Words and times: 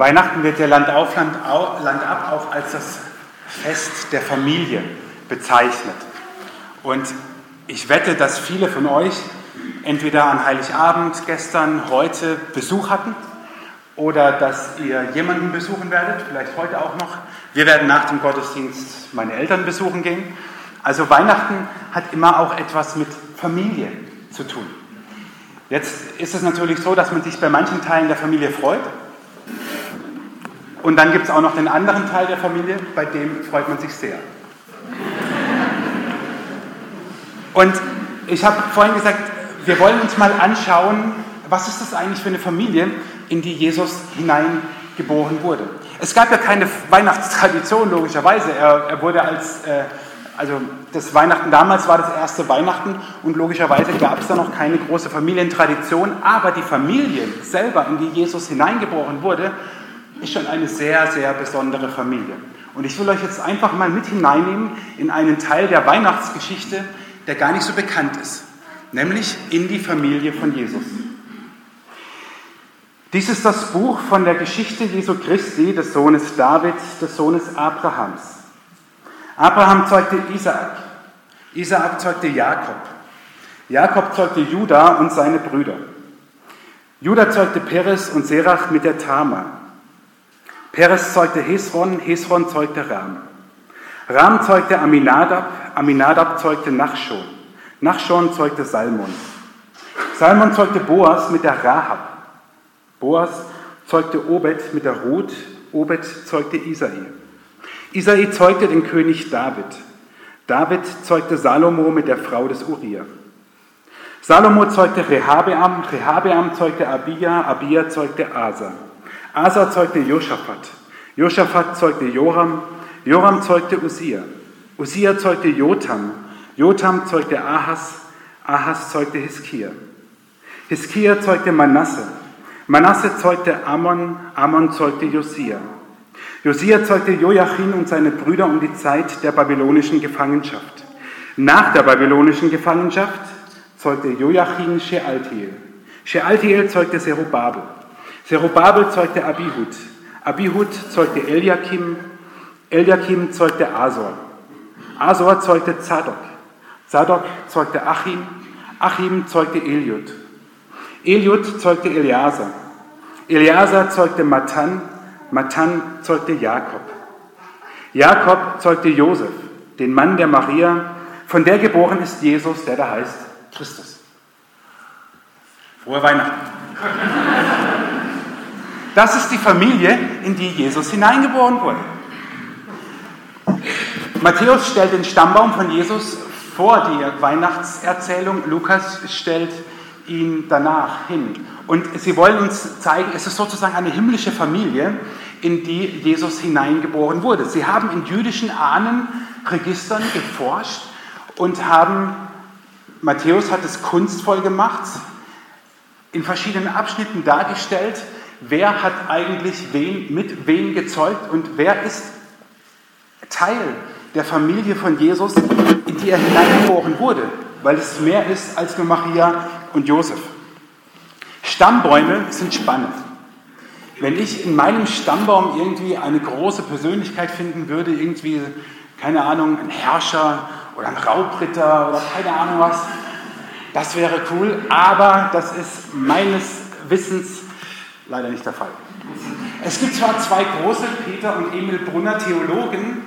Weihnachten 0.00 0.42
wird 0.42 0.58
ja 0.58 0.64
Land 0.64 0.88
auf, 0.88 1.14
Land, 1.14 1.36
au, 1.46 1.76
Land 1.84 2.02
ab 2.02 2.32
auch 2.32 2.54
als 2.54 2.72
das 2.72 3.00
Fest 3.46 4.10
der 4.12 4.22
Familie 4.22 4.82
bezeichnet. 5.28 5.94
Und 6.82 7.06
ich 7.66 7.90
wette, 7.90 8.14
dass 8.14 8.38
viele 8.38 8.68
von 8.68 8.86
euch 8.86 9.12
entweder 9.82 10.24
an 10.24 10.46
Heiligabend, 10.46 11.26
gestern, 11.26 11.82
heute 11.90 12.38
Besuch 12.54 12.88
hatten 12.88 13.14
oder 13.94 14.32
dass 14.32 14.78
ihr 14.78 15.06
jemanden 15.12 15.52
besuchen 15.52 15.90
werdet, 15.90 16.22
vielleicht 16.26 16.56
heute 16.56 16.80
auch 16.80 16.96
noch. 16.96 17.18
Wir 17.52 17.66
werden 17.66 17.86
nach 17.86 18.06
dem 18.06 18.22
Gottesdienst 18.22 19.12
meine 19.12 19.34
Eltern 19.34 19.66
besuchen 19.66 20.02
gehen. 20.02 20.34
Also 20.82 21.10
Weihnachten 21.10 21.68
hat 21.92 22.04
immer 22.14 22.40
auch 22.40 22.56
etwas 22.56 22.96
mit 22.96 23.08
Familie 23.36 23.88
zu 24.32 24.44
tun. 24.44 24.64
Jetzt 25.68 26.18
ist 26.18 26.34
es 26.34 26.40
natürlich 26.40 26.78
so, 26.78 26.94
dass 26.94 27.12
man 27.12 27.22
sich 27.22 27.38
bei 27.38 27.50
manchen 27.50 27.82
Teilen 27.82 28.08
der 28.08 28.16
Familie 28.16 28.48
freut. 28.48 28.80
Und 30.82 30.96
dann 30.96 31.12
gibt 31.12 31.24
es 31.24 31.30
auch 31.30 31.40
noch 31.40 31.54
den 31.54 31.68
anderen 31.68 32.10
Teil 32.10 32.26
der 32.26 32.38
Familie, 32.38 32.76
bei 32.94 33.04
dem 33.04 33.44
freut 33.44 33.68
man 33.68 33.78
sich 33.78 33.92
sehr. 33.92 34.18
Und 37.52 37.74
ich 38.26 38.44
habe 38.44 38.62
vorhin 38.72 38.94
gesagt, 38.94 39.18
wir 39.66 39.78
wollen 39.78 40.00
uns 40.00 40.16
mal 40.16 40.32
anschauen, 40.40 41.12
was 41.48 41.68
ist 41.68 41.80
das 41.80 41.94
eigentlich 41.94 42.20
für 42.20 42.28
eine 42.28 42.38
Familie, 42.38 42.88
in 43.28 43.42
die 43.42 43.52
Jesus 43.52 44.00
hineingeboren 44.16 45.42
wurde. 45.42 45.64
Es 46.00 46.14
gab 46.14 46.30
ja 46.30 46.38
keine 46.38 46.66
Weihnachtstradition, 46.88 47.90
logischerweise. 47.90 48.52
Er, 48.52 48.86
er 48.88 49.02
wurde 49.02 49.22
als, 49.22 49.64
äh, 49.66 49.84
also 50.36 50.60
das 50.92 51.12
Weihnachten 51.12 51.50
damals 51.50 51.86
war 51.86 51.98
das 51.98 52.16
erste 52.16 52.48
Weihnachten 52.48 52.94
und 53.22 53.36
logischerweise 53.36 53.92
gab 54.00 54.20
es 54.20 54.28
da 54.28 54.34
noch 54.34 54.56
keine 54.56 54.78
große 54.78 55.10
Familientradition, 55.10 56.12
aber 56.22 56.52
die 56.52 56.62
Familie 56.62 57.24
selber, 57.42 57.86
in 57.90 57.98
die 57.98 58.08
Jesus 58.18 58.48
hineingeboren 58.48 59.22
wurde, 59.22 59.50
ist 60.22 60.32
schon 60.32 60.46
eine 60.46 60.68
sehr, 60.68 61.10
sehr 61.12 61.32
besondere 61.34 61.88
Familie. 61.88 62.36
Und 62.74 62.84
ich 62.84 62.98
will 62.98 63.08
euch 63.08 63.22
jetzt 63.22 63.40
einfach 63.40 63.72
mal 63.72 63.88
mit 63.88 64.06
hineinnehmen 64.06 64.72
in 64.96 65.10
einen 65.10 65.38
Teil 65.38 65.68
der 65.68 65.86
Weihnachtsgeschichte, 65.86 66.84
der 67.26 67.34
gar 67.34 67.52
nicht 67.52 67.62
so 67.62 67.72
bekannt 67.72 68.16
ist, 68.16 68.44
nämlich 68.92 69.36
in 69.50 69.68
die 69.68 69.78
Familie 69.78 70.32
von 70.32 70.54
Jesus. 70.54 70.84
Dies 73.12 73.28
ist 73.28 73.44
das 73.44 73.72
Buch 73.72 73.98
von 74.08 74.24
der 74.24 74.36
Geschichte 74.36 74.84
Jesu 74.84 75.16
Christi, 75.16 75.74
des 75.74 75.92
Sohnes 75.92 76.36
Davids, 76.36 77.00
des 77.00 77.16
Sohnes 77.16 77.56
Abrahams. 77.56 78.20
Abraham 79.36 79.88
zeugte 79.88 80.18
Isaak, 80.32 80.76
Isaak 81.54 82.00
zeugte 82.00 82.28
Jakob, 82.28 82.76
Jakob 83.68 84.14
zeugte 84.14 84.40
Judah 84.40 84.98
und 84.98 85.10
seine 85.10 85.38
Brüder. 85.38 85.74
Judah 87.00 87.30
zeugte 87.30 87.60
Peres 87.60 88.10
und 88.10 88.26
Serach 88.26 88.70
mit 88.70 88.84
der 88.84 88.98
Tama. 88.98 89.59
Peres 90.72 91.12
zeugte 91.12 91.40
Hesron, 91.40 91.98
Hesron 91.98 92.48
zeugte 92.48 92.88
Ram. 92.88 93.18
Ram 94.08 94.42
zeugte 94.42 94.78
Aminadab, 94.78 95.72
Aminadab 95.74 96.38
zeugte 96.38 96.70
Nachschon. 96.70 97.24
Nachschon 97.80 98.32
zeugte 98.32 98.64
Salmon. 98.64 99.12
Salmon 100.18 100.52
zeugte 100.52 100.80
Boas 100.80 101.30
mit 101.30 101.42
der 101.42 101.64
Rahab. 101.64 102.18
Boas 103.00 103.30
zeugte 103.86 104.28
Obed 104.28 104.74
mit 104.74 104.84
der 104.84 105.00
Ruth. 105.02 105.32
Obed 105.72 106.04
zeugte 106.04 106.56
Isai. 106.56 107.06
Isai 107.92 108.30
zeugte 108.30 108.68
den 108.68 108.84
König 108.84 109.30
David. 109.30 109.64
David 110.46 110.84
zeugte 111.04 111.36
Salomo 111.36 111.90
mit 111.90 112.06
der 112.06 112.18
Frau 112.18 112.48
des 112.48 112.62
Uriah. 112.64 113.06
Salomo 114.20 114.66
zeugte 114.66 115.08
Rehabeam, 115.08 115.82
Rehabeam 115.90 116.54
zeugte 116.54 116.86
Abia, 116.86 117.42
Abia 117.42 117.88
zeugte 117.88 118.34
Asa. 118.34 118.72
Asa 119.32 119.70
zeugte 119.70 120.00
Josaphat. 120.00 120.68
Josaphat 121.16 121.76
zeugte 121.76 122.06
Joram. 122.06 122.62
Joram 123.04 123.42
zeugte 123.42 123.78
Usia. 123.78 124.22
Usia 124.78 125.18
zeugte 125.18 125.48
Jotam. 125.48 126.12
Jotam 126.56 127.06
zeugte 127.06 127.42
Ahas. 127.42 127.94
Ahas 128.44 128.90
zeugte 128.90 129.18
Hiskia. 129.18 129.70
Hiskia 130.68 131.20
zeugte 131.20 131.52
Manasse. 131.52 132.06
Manasse 132.66 133.16
zeugte 133.18 133.66
Ammon. 133.66 134.16
Ammon 134.34 134.72
zeugte 134.72 135.06
Josia. 135.06 135.58
Josia 136.42 136.84
zeugte 136.84 137.12
Joachim 137.12 137.74
und 137.74 137.88
seine 137.88 138.10
Brüder 138.10 138.46
um 138.46 138.60
die 138.60 138.72
Zeit 138.74 139.22
der 139.22 139.32
babylonischen 139.32 140.00
Gefangenschaft. 140.00 140.84
Nach 141.36 141.72
der 141.72 141.82
babylonischen 141.82 142.50
Gefangenschaft 142.50 143.20
zeugte 143.76 144.08
Joachim 144.08 144.80
Shealtiel. 144.80 145.52
Shealtiel 146.04 146.68
zeugte 146.68 146.98
Zerubabel. 146.98 147.62
Zerubabel 148.30 148.90
zeugte 148.92 149.24
Abihud. 149.24 149.74
Abihud 150.24 150.72
zeugte 150.92 151.18
Eliakim. 151.18 151.96
Eliakim 152.70 153.32
zeugte 153.32 153.74
Asor. 153.74 154.12
Asor 155.00 155.40
zeugte 155.40 155.74
Zadok. 155.82 156.22
Zadok 156.86 157.24
zeugte 157.48 157.84
Achim. 157.84 158.24
Achim 158.78 159.26
zeugte 159.26 159.58
Eliud. 159.58 160.12
Eliud 161.04 161.60
zeugte 161.60 161.88
Eliasa. 161.88 162.46
Eliasa 163.26 163.90
zeugte 163.90 164.22
Matan. 164.22 164.80
Matan 165.32 165.98
zeugte 166.02 166.32
Jakob. 166.34 166.82
Jakob 167.92 168.60
zeugte 168.60 168.90
Josef, 168.90 169.32
den 169.80 169.92
Mann 169.92 170.16
der 170.16 170.28
Maria, 170.28 170.94
von 171.26 171.44
der 171.44 171.58
geboren 171.58 172.00
ist 172.02 172.22
Jesus, 172.22 172.64
der 172.64 172.76
da 172.76 172.90
heißt 172.92 173.18
Christus. 173.52 173.98
Frohe 175.82 176.00
Weihnachten. 176.00 177.69
Das 178.94 179.14
ist 179.16 179.28
die 179.30 179.38
Familie, 179.38 179.98
in 180.24 180.36
die 180.36 180.48
Jesus 180.48 180.90
hineingeboren 180.90 181.60
wurde. 181.60 181.78
Matthäus 184.20 184.68
stellt 184.70 184.92
den 184.92 185.04
Stammbaum 185.04 185.54
von 185.54 185.70
Jesus 185.70 186.18
vor 186.56 186.90
die 186.90 187.22
Weihnachtserzählung, 187.22 188.42
Lukas 188.48 189.00
stellt 189.08 189.52
ihn 190.06 190.46
danach 190.48 191.06
hin. 191.08 191.46
Und 191.66 192.00
sie 192.00 192.16
wollen 192.16 192.38
uns 192.38 192.80
zeigen, 192.80 193.12
es 193.14 193.26
ist 193.26 193.36
sozusagen 193.36 193.76
eine 193.76 193.90
himmlische 193.90 194.32
Familie, 194.32 194.98
in 195.40 195.64
die 195.64 195.86
Jesus 195.86 196.40
hineingeboren 196.40 197.22
wurde. 197.22 197.46
Sie 197.46 197.64
haben 197.64 197.90
in 197.92 198.04
jüdischen 198.06 198.50
Ahnenregistern 198.50 200.02
geforscht 200.12 200.82
und 201.36 201.64
haben, 201.64 202.14
Matthäus 203.00 203.50
hat 203.50 203.64
es 203.64 203.80
kunstvoll 203.82 204.42
gemacht, 204.42 204.82
in 206.12 206.24
verschiedenen 206.24 206.68
Abschnitten 206.68 207.24
dargestellt, 207.24 208.02
wer 208.40 208.82
hat 208.82 208.92
eigentlich 209.08 209.72
wen, 209.72 210.12
mit 210.12 210.46
wem 210.46 210.74
gezeugt 210.74 211.30
und 211.30 211.56
wer 211.56 211.82
ist 211.82 212.04
Teil 213.28 213.76
der 214.14 214.24
Familie 214.24 214.74
von 214.74 214.98
Jesus, 214.98 215.34
in 215.34 215.96
die 215.96 216.10
er 216.10 216.18
hineingeboren 216.18 216.98
wurde, 216.98 217.22
weil 217.62 217.76
es 217.76 218.00
mehr 218.00 218.26
ist 218.26 218.58
als 218.58 218.76
nur 218.76 218.86
Maria 218.86 219.48
und 219.72 219.86
Josef. 219.86 220.18
Stammbäume 221.42 222.24
sind 222.30 222.52
spannend. 222.52 222.94
Wenn 224.00 224.18
ich 224.18 224.46
in 224.46 224.56
meinem 224.56 224.86
Stammbaum 224.86 225.58
irgendwie 225.58 225.96
eine 225.96 226.20
große 226.20 226.62
Persönlichkeit 226.62 227.30
finden 227.30 227.68
würde, 227.68 227.92
irgendwie, 227.92 228.40
keine 229.00 229.22
Ahnung, 229.22 229.58
ein 229.58 229.68
Herrscher 229.68 230.48
oder 230.76 230.88
ein 230.88 230.96
Raubritter 230.96 231.90
oder 231.90 232.02
keine 232.14 232.34
Ahnung 232.34 232.60
was, 232.60 232.80
das 233.74 233.94
wäre 233.94 234.22
cool, 234.32 234.58
aber 234.70 235.30
das 235.32 235.56
ist 235.56 235.94
meines 235.94 236.62
Wissens 236.88 237.42
leider 238.10 238.28
nicht 238.28 238.44
der 238.44 238.52
Fall. 238.52 238.68
Es 239.64 239.80
gibt 239.80 239.94
zwar 239.94 240.18
zwei 240.18 240.44
große, 240.44 240.84
Peter 241.06 241.36
und 241.36 241.54
Emil 241.54 241.78
Brunner, 241.78 242.18
Theologen 242.18 243.02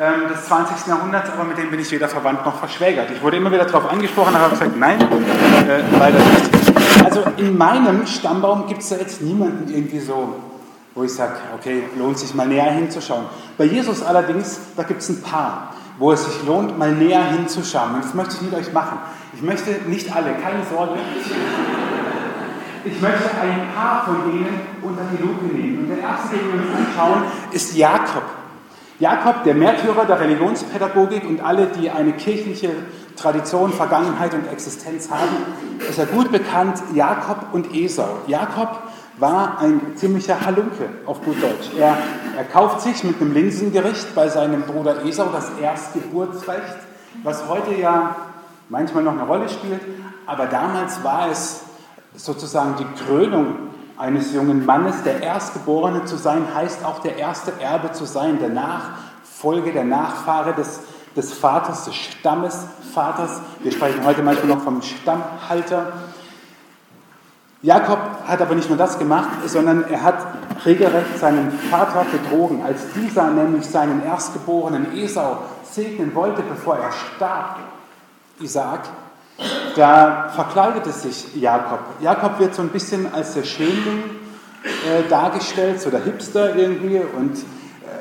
ähm, 0.00 0.28
des 0.28 0.46
20. 0.46 0.86
Jahrhunderts, 0.86 1.30
aber 1.30 1.44
mit 1.44 1.58
denen 1.58 1.70
bin 1.70 1.80
ich 1.80 1.90
weder 1.90 2.08
verwandt 2.08 2.46
noch 2.46 2.58
verschwägert. 2.58 3.10
Ich 3.14 3.22
wurde 3.22 3.36
immer 3.36 3.50
wieder 3.52 3.64
darauf 3.64 3.90
angesprochen, 3.90 4.34
aber 4.34 4.44
habe 4.44 4.52
gesagt, 4.52 4.76
nein, 4.78 5.00
äh, 5.00 5.82
leider 5.98 6.18
nicht. 6.18 7.04
Also 7.04 7.24
in 7.36 7.58
meinem 7.58 8.06
Stammbaum 8.06 8.66
gibt 8.68 8.82
es 8.82 8.88
da 8.90 8.96
jetzt 8.96 9.20
niemanden 9.20 9.72
irgendwie 9.72 10.00
so, 10.00 10.36
wo 10.94 11.02
ich 11.02 11.12
sage, 11.12 11.34
okay, 11.58 11.84
lohnt 11.98 12.18
sich 12.18 12.34
mal 12.34 12.46
näher 12.46 12.70
hinzuschauen. 12.70 13.24
Bei 13.58 13.64
Jesus 13.64 14.02
allerdings, 14.02 14.60
da 14.76 14.84
gibt 14.84 15.02
es 15.02 15.08
ein 15.08 15.20
paar, 15.22 15.74
wo 15.98 16.12
es 16.12 16.24
sich 16.24 16.46
lohnt, 16.46 16.78
mal 16.78 16.92
näher 16.92 17.24
hinzuschauen. 17.24 17.94
Und 17.94 18.04
das 18.04 18.14
möchte 18.14 18.36
ich 18.36 18.42
mit 18.42 18.54
euch 18.54 18.72
machen. 18.72 18.98
Ich 19.34 19.42
möchte 19.42 19.70
nicht 19.88 20.14
alle, 20.14 20.34
keine 20.34 20.64
Sorge. 20.72 20.98
Ich 22.86 23.00
möchte 23.00 23.30
ein 23.40 23.68
paar 23.74 24.04
von 24.04 24.30
denen 24.30 24.60
unter 24.82 25.02
die 25.10 25.22
Lupe 25.22 25.46
nehmen. 25.46 25.84
Und 25.84 25.88
der 25.88 26.00
erste, 26.00 26.36
den 26.36 26.52
wir 26.52 26.60
uns 26.60 26.88
anschauen, 26.88 27.22
ist 27.50 27.76
Jakob. 27.76 28.24
Jakob, 28.98 29.42
der 29.44 29.54
Märtyrer 29.54 30.04
der 30.04 30.20
Religionspädagogik 30.20 31.26
und 31.26 31.42
alle, 31.42 31.66
die 31.66 31.90
eine 31.90 32.12
kirchliche 32.12 32.70
Tradition, 33.16 33.72
Vergangenheit 33.72 34.34
und 34.34 34.46
Existenz 34.52 35.10
haben, 35.10 35.36
ist 35.88 35.98
ja 35.98 36.04
gut 36.04 36.30
bekannt, 36.30 36.82
Jakob 36.94 37.52
und 37.52 37.74
Esau. 37.74 38.18
Jakob 38.26 38.82
war 39.18 39.58
ein 39.60 39.80
ziemlicher 39.96 40.44
Halunke 40.44 40.88
auf 41.06 41.22
gut 41.22 41.42
Deutsch. 41.42 41.70
Er, 41.78 41.96
er 42.36 42.44
kauft 42.44 42.82
sich 42.82 43.02
mit 43.02 43.20
einem 43.20 43.32
Linsengericht 43.32 44.14
bei 44.14 44.28
seinem 44.28 44.62
Bruder 44.62 45.04
Esau 45.04 45.28
das 45.32 45.50
Erstgeburtsrecht, 45.60 46.76
was 47.22 47.48
heute 47.48 47.74
ja 47.74 48.14
manchmal 48.68 49.04
noch 49.04 49.12
eine 49.12 49.24
Rolle 49.24 49.48
spielt, 49.48 49.80
aber 50.26 50.46
damals 50.46 51.02
war 51.02 51.30
es 51.30 51.62
sozusagen 52.16 52.76
die 52.76 53.04
Krönung 53.04 53.56
eines 53.96 54.32
jungen 54.32 54.64
Mannes, 54.64 55.02
der 55.02 55.22
Erstgeborene 55.22 56.04
zu 56.04 56.16
sein, 56.16 56.46
heißt 56.54 56.84
auch 56.84 57.00
der 57.00 57.16
erste 57.16 57.52
Erbe 57.60 57.92
zu 57.92 58.04
sein, 58.04 58.38
der 58.38 58.48
Nachfolge, 58.48 59.72
der 59.72 59.84
Nachfahre 59.84 60.54
des, 60.54 60.80
des 61.16 61.32
Vaters, 61.32 61.84
des 61.84 61.94
Stammesvaters. 61.94 63.40
Wir 63.60 63.72
sprechen 63.72 64.04
heute 64.04 64.22
manchmal 64.22 64.56
noch 64.56 64.64
vom 64.64 64.82
Stammhalter. 64.82 65.92
Jakob 67.62 67.98
hat 68.26 68.42
aber 68.42 68.54
nicht 68.54 68.68
nur 68.68 68.76
das 68.76 68.98
gemacht, 68.98 69.30
sondern 69.46 69.84
er 69.88 70.02
hat 70.02 70.18
regelrecht 70.66 71.18
seinen 71.18 71.50
Vater 71.50 72.04
betrogen, 72.04 72.62
als 72.62 72.80
dieser 72.94 73.30
nämlich 73.30 73.64
seinen 73.66 74.04
Erstgeborenen 74.04 74.94
Esau 74.96 75.38
segnen 75.62 76.14
wollte, 76.14 76.42
bevor 76.42 76.76
er 76.76 76.92
starb, 76.92 77.58
Isaak, 78.38 78.80
da 79.76 80.28
verkleidete 80.34 80.92
sich 80.92 81.34
Jakob. 81.34 81.80
Jakob 82.00 82.38
wird 82.38 82.54
so 82.54 82.62
ein 82.62 82.68
bisschen 82.68 83.12
als 83.12 83.34
der 83.34 83.44
Schönling 83.44 84.04
äh, 84.64 85.08
dargestellt, 85.08 85.80
so 85.80 85.90
der 85.90 86.02
Hipster 86.04 86.54
irgendwie, 86.56 87.00
und 87.00 87.38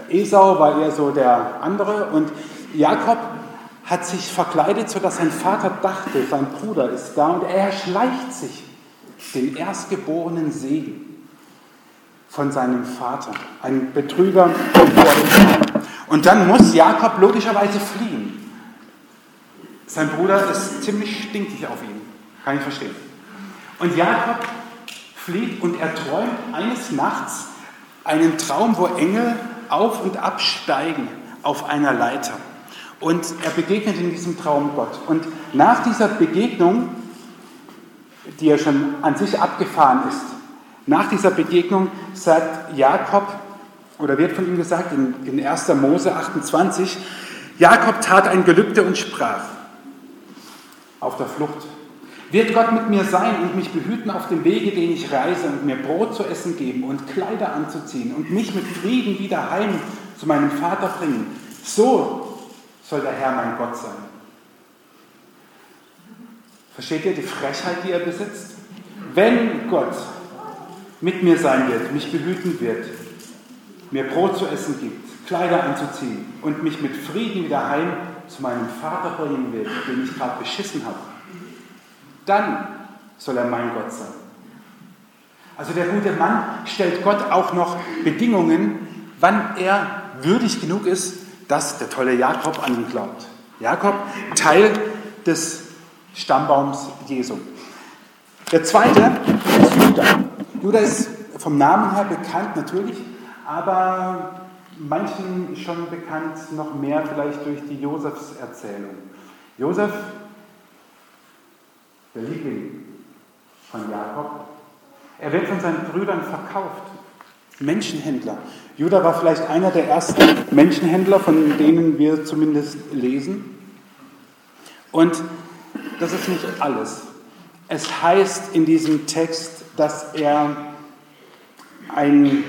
äh, 0.09 0.21
Esau 0.21 0.59
war 0.59 0.81
eher 0.81 0.91
so 0.91 1.11
der 1.11 1.61
andere. 1.61 2.05
Und 2.11 2.31
Jakob 2.73 3.17
hat 3.85 4.05
sich 4.05 4.31
verkleidet, 4.31 4.89
sodass 4.89 5.17
sein 5.17 5.31
Vater 5.31 5.71
dachte, 5.81 6.23
sein 6.29 6.47
Bruder 6.59 6.89
ist 6.89 7.13
da, 7.15 7.27
und 7.27 7.43
er 7.43 7.71
schleicht 7.71 8.33
sich 8.33 8.63
den 9.33 9.55
erstgeborenen 9.55 10.51
Segen 10.51 11.27
von 12.29 12.51
seinem 12.51 12.85
Vater. 12.85 13.31
Ein 13.61 13.91
Betrüger. 13.93 14.49
Und 16.07 16.25
dann 16.25 16.47
muss 16.47 16.73
Jakob 16.73 17.19
logischerweise 17.19 17.79
fliehen. 17.79 18.22
Sein 19.85 20.09
Bruder 20.09 20.49
ist 20.49 20.83
ziemlich 20.83 21.25
stinkig 21.29 21.67
auf 21.67 21.81
ihn. 21.83 22.01
Kann 22.43 22.57
ich 22.57 22.63
verstehen. 22.63 22.95
Und 23.79 23.95
Jakob 23.97 24.37
flieht 25.15 25.61
und 25.61 25.79
er 25.79 25.93
träumt 25.93 26.31
eines 26.53 26.91
Nachts 26.91 27.47
einen 28.03 28.37
Traum, 28.37 28.77
wo 28.77 28.87
Engel 28.87 29.35
auf 29.69 30.03
und 30.03 30.17
absteigen 30.17 31.07
auf 31.41 31.69
einer 31.69 31.93
Leiter. 31.93 32.33
Und 32.99 33.25
er 33.43 33.51
begegnet 33.51 33.97
in 33.97 34.11
diesem 34.11 34.37
Traum 34.37 34.71
Gott. 34.75 34.99
Und 35.07 35.25
nach 35.53 35.83
dieser 35.83 36.07
Begegnung, 36.07 36.89
die 38.39 38.45
ja 38.45 38.57
schon 38.57 38.95
an 39.01 39.17
sich 39.17 39.39
abgefahren 39.39 40.07
ist, 40.07 40.21
nach 40.85 41.09
dieser 41.09 41.31
Begegnung 41.31 41.89
sagt 42.13 42.77
Jakob, 42.77 43.27
oder 43.99 44.17
wird 44.17 44.33
von 44.33 44.45
ihm 44.45 44.57
gesagt 44.57 44.91
in, 44.91 45.15
in 45.25 45.45
1. 45.45 45.69
Mose 45.75 46.13
28, 46.13 46.97
Jakob 47.57 48.01
tat 48.01 48.27
ein 48.27 48.43
Gelübde 48.43 48.83
und 48.83 48.97
sprach, 48.97 49.43
auf 51.03 51.17
der 51.17 51.27
Flucht. 51.27 51.67
Wird 52.31 52.53
Gott 52.53 52.71
mit 52.71 52.89
mir 52.89 53.03
sein 53.03 53.41
und 53.43 53.55
mich 53.55 53.69
behüten 53.69 54.09
auf 54.09 54.27
dem 54.27 54.43
Wege, 54.43 54.71
den 54.71 54.91
ich 54.91 55.11
reise, 55.11 55.47
und 55.47 55.65
mir 55.65 55.75
Brot 55.75 56.15
zu 56.15 56.23
essen 56.23 56.57
geben 56.57 56.83
und 56.83 57.07
Kleider 57.07 57.53
anzuziehen 57.53 58.15
und 58.15 58.31
mich 58.31 58.55
mit 58.55 58.65
Frieden 58.65 59.19
wieder 59.19 59.51
heim 59.51 59.79
zu 60.17 60.27
meinem 60.27 60.49
Vater 60.49 60.95
bringen? 60.97 61.27
So 61.63 62.39
soll 62.83 63.01
der 63.01 63.11
Herr 63.11 63.33
mein 63.33 63.57
Gott 63.57 63.77
sein. 63.77 63.91
Versteht 66.73 67.05
ihr 67.05 67.13
die 67.13 67.21
Frechheit, 67.21 67.77
die 67.85 67.91
er 67.91 67.99
besitzt? 67.99 68.55
Wenn 69.13 69.69
Gott 69.69 69.95
mit 71.01 71.21
mir 71.21 71.37
sein 71.37 71.71
wird, 71.71 71.93
mich 71.93 72.11
behüten 72.11 72.59
wird, 72.59 72.85
mir 73.91 74.05
Brot 74.05 74.39
zu 74.39 74.47
essen 74.47 74.79
gibt, 74.79 75.27
Kleider 75.27 75.63
anzuziehen 75.63 76.25
und 76.41 76.63
mich 76.63 76.81
mit 76.81 76.95
Frieden 76.95 77.45
wieder 77.45 77.69
heim 77.69 77.93
zu 78.35 78.41
meinem 78.41 78.67
Vater 78.81 79.11
bringen 79.17 79.51
will, 79.53 79.67
den 79.87 80.03
ich 80.03 80.17
gerade 80.17 80.39
beschissen 80.39 80.83
habe, 80.85 80.97
dann 82.25 82.67
soll 83.17 83.37
er 83.37 83.45
mein 83.45 83.73
Gott 83.73 83.91
sein. 83.91 84.13
Also 85.57 85.73
der 85.73 85.85
gute 85.85 86.11
Mann 86.13 86.43
stellt 86.65 87.03
Gott 87.03 87.31
auch 87.31 87.53
noch 87.53 87.77
Bedingungen, 88.03 88.87
wann 89.19 89.55
er 89.57 90.03
würdig 90.21 90.61
genug 90.61 90.87
ist, 90.87 91.17
dass 91.47 91.77
der 91.77 91.89
tolle 91.89 92.15
Jakob 92.15 92.63
an 92.63 92.73
ihn 92.73 92.89
glaubt. 92.89 93.27
Jakob, 93.59 93.93
Teil 94.35 94.71
des 95.25 95.63
Stammbaums 96.15 96.87
Jesu. 97.07 97.37
Der 98.51 98.63
zweite 98.63 99.11
ist 99.61 99.75
Judah. 99.75 100.19
Judah 100.61 100.79
ist 100.79 101.09
vom 101.37 101.57
Namen 101.57 101.95
her 101.95 102.05
bekannt 102.05 102.55
natürlich, 102.55 102.97
aber 103.45 104.41
manchen 104.79 105.55
schon 105.55 105.89
bekannt, 105.89 106.51
noch 106.55 106.73
mehr 106.75 107.05
vielleicht 107.05 107.45
durch 107.45 107.59
die 107.69 107.79
Josefs 107.79 108.35
Erzählung. 108.39 108.95
Josef, 109.57 109.91
der 112.15 112.23
Liebling 112.23 112.85
von 113.71 113.89
Jakob, 113.89 114.47
er 115.19 115.31
wird 115.31 115.47
von 115.47 115.59
seinen 115.59 115.85
Brüdern 115.91 116.23
verkauft. 116.23 116.83
Menschenhändler. 117.59 118.37
Judah 118.77 119.03
war 119.03 119.19
vielleicht 119.19 119.47
einer 119.49 119.69
der 119.71 119.87
ersten 119.87 120.21
Menschenhändler, 120.51 121.19
von 121.19 121.57
denen 121.57 121.97
wir 121.97 122.25
zumindest 122.25 122.77
lesen. 122.91 123.57
Und 124.91 125.21
das 125.99 126.13
ist 126.13 126.27
nicht 126.27 126.45
alles. 126.59 127.03
Es 127.67 128.01
heißt 128.01 128.55
in 128.55 128.65
diesem 128.65 129.05
Text, 129.05 129.63
dass 129.77 130.13
er 130.13 130.55
ein 131.95 132.43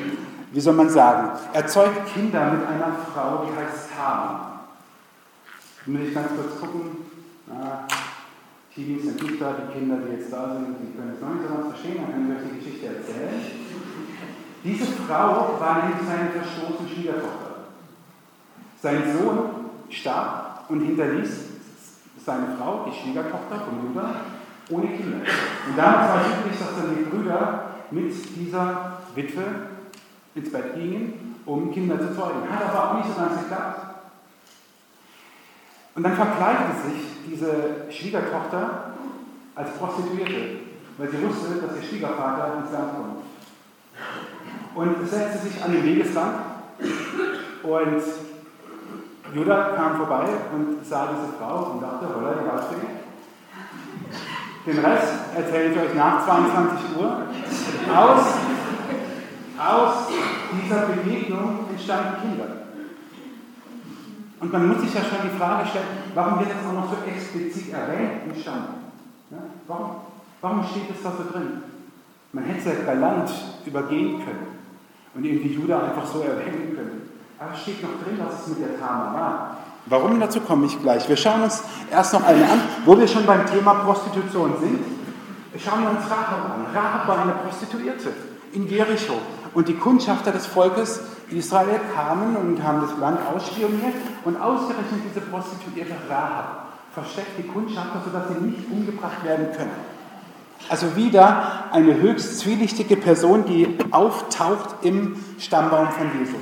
wie 0.54 0.60
soll 0.60 0.74
man 0.74 0.88
sagen, 0.88 1.30
er 1.52 1.66
zeugt 1.66 2.14
Kinder 2.14 2.52
mit 2.52 2.64
einer 2.64 2.92
Frau, 3.12 3.44
die 3.44 3.56
heißt 3.58 3.90
Tamar. 3.96 4.60
Will 5.86 6.06
ich 6.06 6.14
ganz 6.14 6.28
kurz 6.28 6.60
gucken. 6.60 6.96
Na, 7.48 7.86
Teenies 8.72 9.02
sind 9.02 9.20
nicht 9.20 9.42
da, 9.42 9.52
die 9.52 9.76
Kinder, 9.76 9.96
die 9.96 10.12
jetzt 10.12 10.32
da 10.32 10.52
sind, 10.52 10.76
die 10.80 10.96
können 10.96 11.12
es 11.14 11.20
noch 11.20 11.34
nicht 11.34 11.42
so 11.42 11.54
ganz 11.54 11.66
verstehen, 11.68 11.96
dann 12.02 12.12
kann 12.12 12.30
ich 12.30 12.36
euch 12.36 12.50
die 12.50 12.58
Geschichte 12.58 12.86
erzählen. 12.86 13.40
Diese 14.62 14.86
Frau 14.86 15.58
war 15.58 15.82
nämlich 15.82 16.06
seine 16.06 16.30
verstoßene 16.30 16.88
Schwiegertochter. 16.88 17.54
Sein 18.80 19.02
Sohn 19.12 19.38
starb 19.90 20.66
und 20.68 20.80
hinterließ 20.82 21.30
seine 22.24 22.56
Frau, 22.56 22.86
die 22.88 22.96
Schwiegertochter 22.96 23.58
von 23.58 23.88
Judah, 23.88 24.14
ohne 24.70 24.86
Kinder. 24.86 25.18
Und 25.18 25.76
damals 25.76 26.08
war 26.08 26.20
es 26.20 26.38
üblich, 26.38 26.58
dass 26.58 26.76
dann 26.76 26.96
die 26.96 27.10
Brüder 27.10 27.64
mit 27.90 28.14
dieser 28.36 28.98
Witwe 29.14 29.73
ins 30.34 30.50
Bett 30.50 30.74
gingen, 30.74 31.36
um 31.46 31.72
Kinder 31.72 31.98
zu 31.98 32.14
zeugen. 32.14 32.48
Hat 32.50 32.68
aber 32.68 32.90
auch 32.90 32.96
nicht 32.96 33.08
so 33.08 33.20
ganz 33.20 33.40
geklappt. 33.40 33.80
Und 35.94 36.02
dann 36.02 36.14
verkleidete 36.14 36.88
sich 36.88 37.02
diese 37.30 37.92
Schwiegertochter 37.92 38.94
als 39.54 39.70
Prostituierte, 39.74 40.58
weil 40.98 41.08
sie 41.08 41.22
wusste, 41.22 41.60
dass 41.60 41.76
ihr 41.76 41.88
Schwiegervater 41.88 42.58
ins 42.58 42.72
Land 42.72 42.92
kommt. 42.96 43.24
Und 44.74 45.08
setzte 45.08 45.38
sich 45.38 45.62
an 45.62 45.72
den 45.72 45.84
Wegesrand 45.84 46.36
und 47.62 48.02
Judah 49.34 49.72
kam 49.76 49.96
vorbei 49.96 50.24
und 50.52 50.84
sah 50.84 51.08
diese 51.12 51.32
Frau 51.38 51.72
und 51.72 51.80
dachte, 51.80 52.06
holla, 52.14 52.34
die 52.34 52.46
Waldfinger. 52.46 52.90
Den 54.66 54.78
Rest 54.78 55.12
erzähle 55.36 55.72
ich 55.72 55.78
euch 55.78 55.94
nach 55.94 56.24
22 56.24 56.96
Uhr 56.98 57.22
aus 57.94 58.43
aus 59.58 60.08
dieser 60.52 60.86
Begegnung 60.86 61.66
entstanden 61.70 62.20
Kinder. 62.20 62.64
Und 64.40 64.52
man 64.52 64.68
muss 64.68 64.80
sich 64.82 64.92
ja 64.92 65.00
schon 65.00 65.30
die 65.30 65.38
Frage 65.38 65.68
stellen, 65.68 65.86
warum 66.14 66.38
wird 66.40 66.50
das 66.50 66.66
auch 66.68 66.74
noch 66.74 66.90
so 66.90 66.96
explizit 67.08 67.72
erwähnt 67.72 68.36
Stamm? 68.40 68.64
Ja, 69.30 69.38
warum, 69.66 69.90
warum 70.40 70.64
steht 70.64 70.90
es 70.94 71.02
da 71.02 71.12
so 71.12 71.32
drin? 71.32 71.62
Man 72.32 72.44
hätte 72.44 72.58
es 72.58 72.64
ja 72.66 72.84
galant 72.84 73.30
übergehen 73.64 74.24
können 74.24 74.58
und 75.14 75.24
irgendwie 75.24 75.54
Judah 75.54 75.84
einfach 75.84 76.04
so 76.04 76.20
erwähnen 76.20 76.74
können. 76.74 77.10
Aber 77.38 77.52
es 77.54 77.62
steht 77.62 77.82
noch 77.82 78.02
drin, 78.02 78.18
was 78.18 78.42
es 78.42 78.48
mit 78.48 78.60
der 78.60 78.78
Tama 78.78 79.14
war. 79.14 79.56
Warum? 79.86 80.18
Dazu 80.18 80.40
komme 80.40 80.66
ich 80.66 80.80
gleich. 80.80 81.08
Wir 81.08 81.16
schauen 81.16 81.42
uns 81.42 81.62
erst 81.90 82.12
noch 82.12 82.24
eine 82.24 82.44
an, 82.44 82.60
wo 82.84 82.98
wir 82.98 83.06
schon 83.06 83.26
beim 83.26 83.46
Thema 83.46 83.74
Prostitution 83.74 84.54
sind. 84.60 84.80
Schauen 85.62 85.82
wir 85.82 85.90
uns 85.90 86.10
Rahab 86.10 86.50
an. 86.50 86.66
Rahab 86.74 87.06
war 87.06 87.22
eine 87.22 87.32
Prostituierte 87.32 88.12
in 88.52 88.66
Jericho. 88.66 89.14
Und 89.54 89.68
die 89.68 89.74
Kundschafter 89.74 90.32
des 90.32 90.46
Volkes 90.46 91.00
Israel 91.30 91.80
kamen 91.94 92.36
und 92.36 92.62
haben 92.62 92.80
das 92.82 92.98
Land 92.98 93.20
ausspioniert 93.34 93.94
und 94.24 94.36
ausgerechnet 94.40 95.00
diese 95.08 95.20
Prostituierte 95.20 95.94
Rahab 96.08 96.64
versteckt 96.94 97.38
die 97.38 97.48
Kundschafter, 97.48 98.02
sodass 98.04 98.28
sie 98.28 98.44
nicht 98.44 98.70
umgebracht 98.70 99.24
werden 99.24 99.48
können. 99.56 99.72
Also 100.68 100.96
wieder 100.96 101.64
eine 101.72 102.00
höchst 102.00 102.38
zwielichtige 102.38 102.96
Person, 102.96 103.44
die 103.44 103.76
auftaucht 103.90 104.76
im 104.82 105.16
Stammbaum 105.38 105.88
von 105.88 106.06
Jesus. 106.18 106.40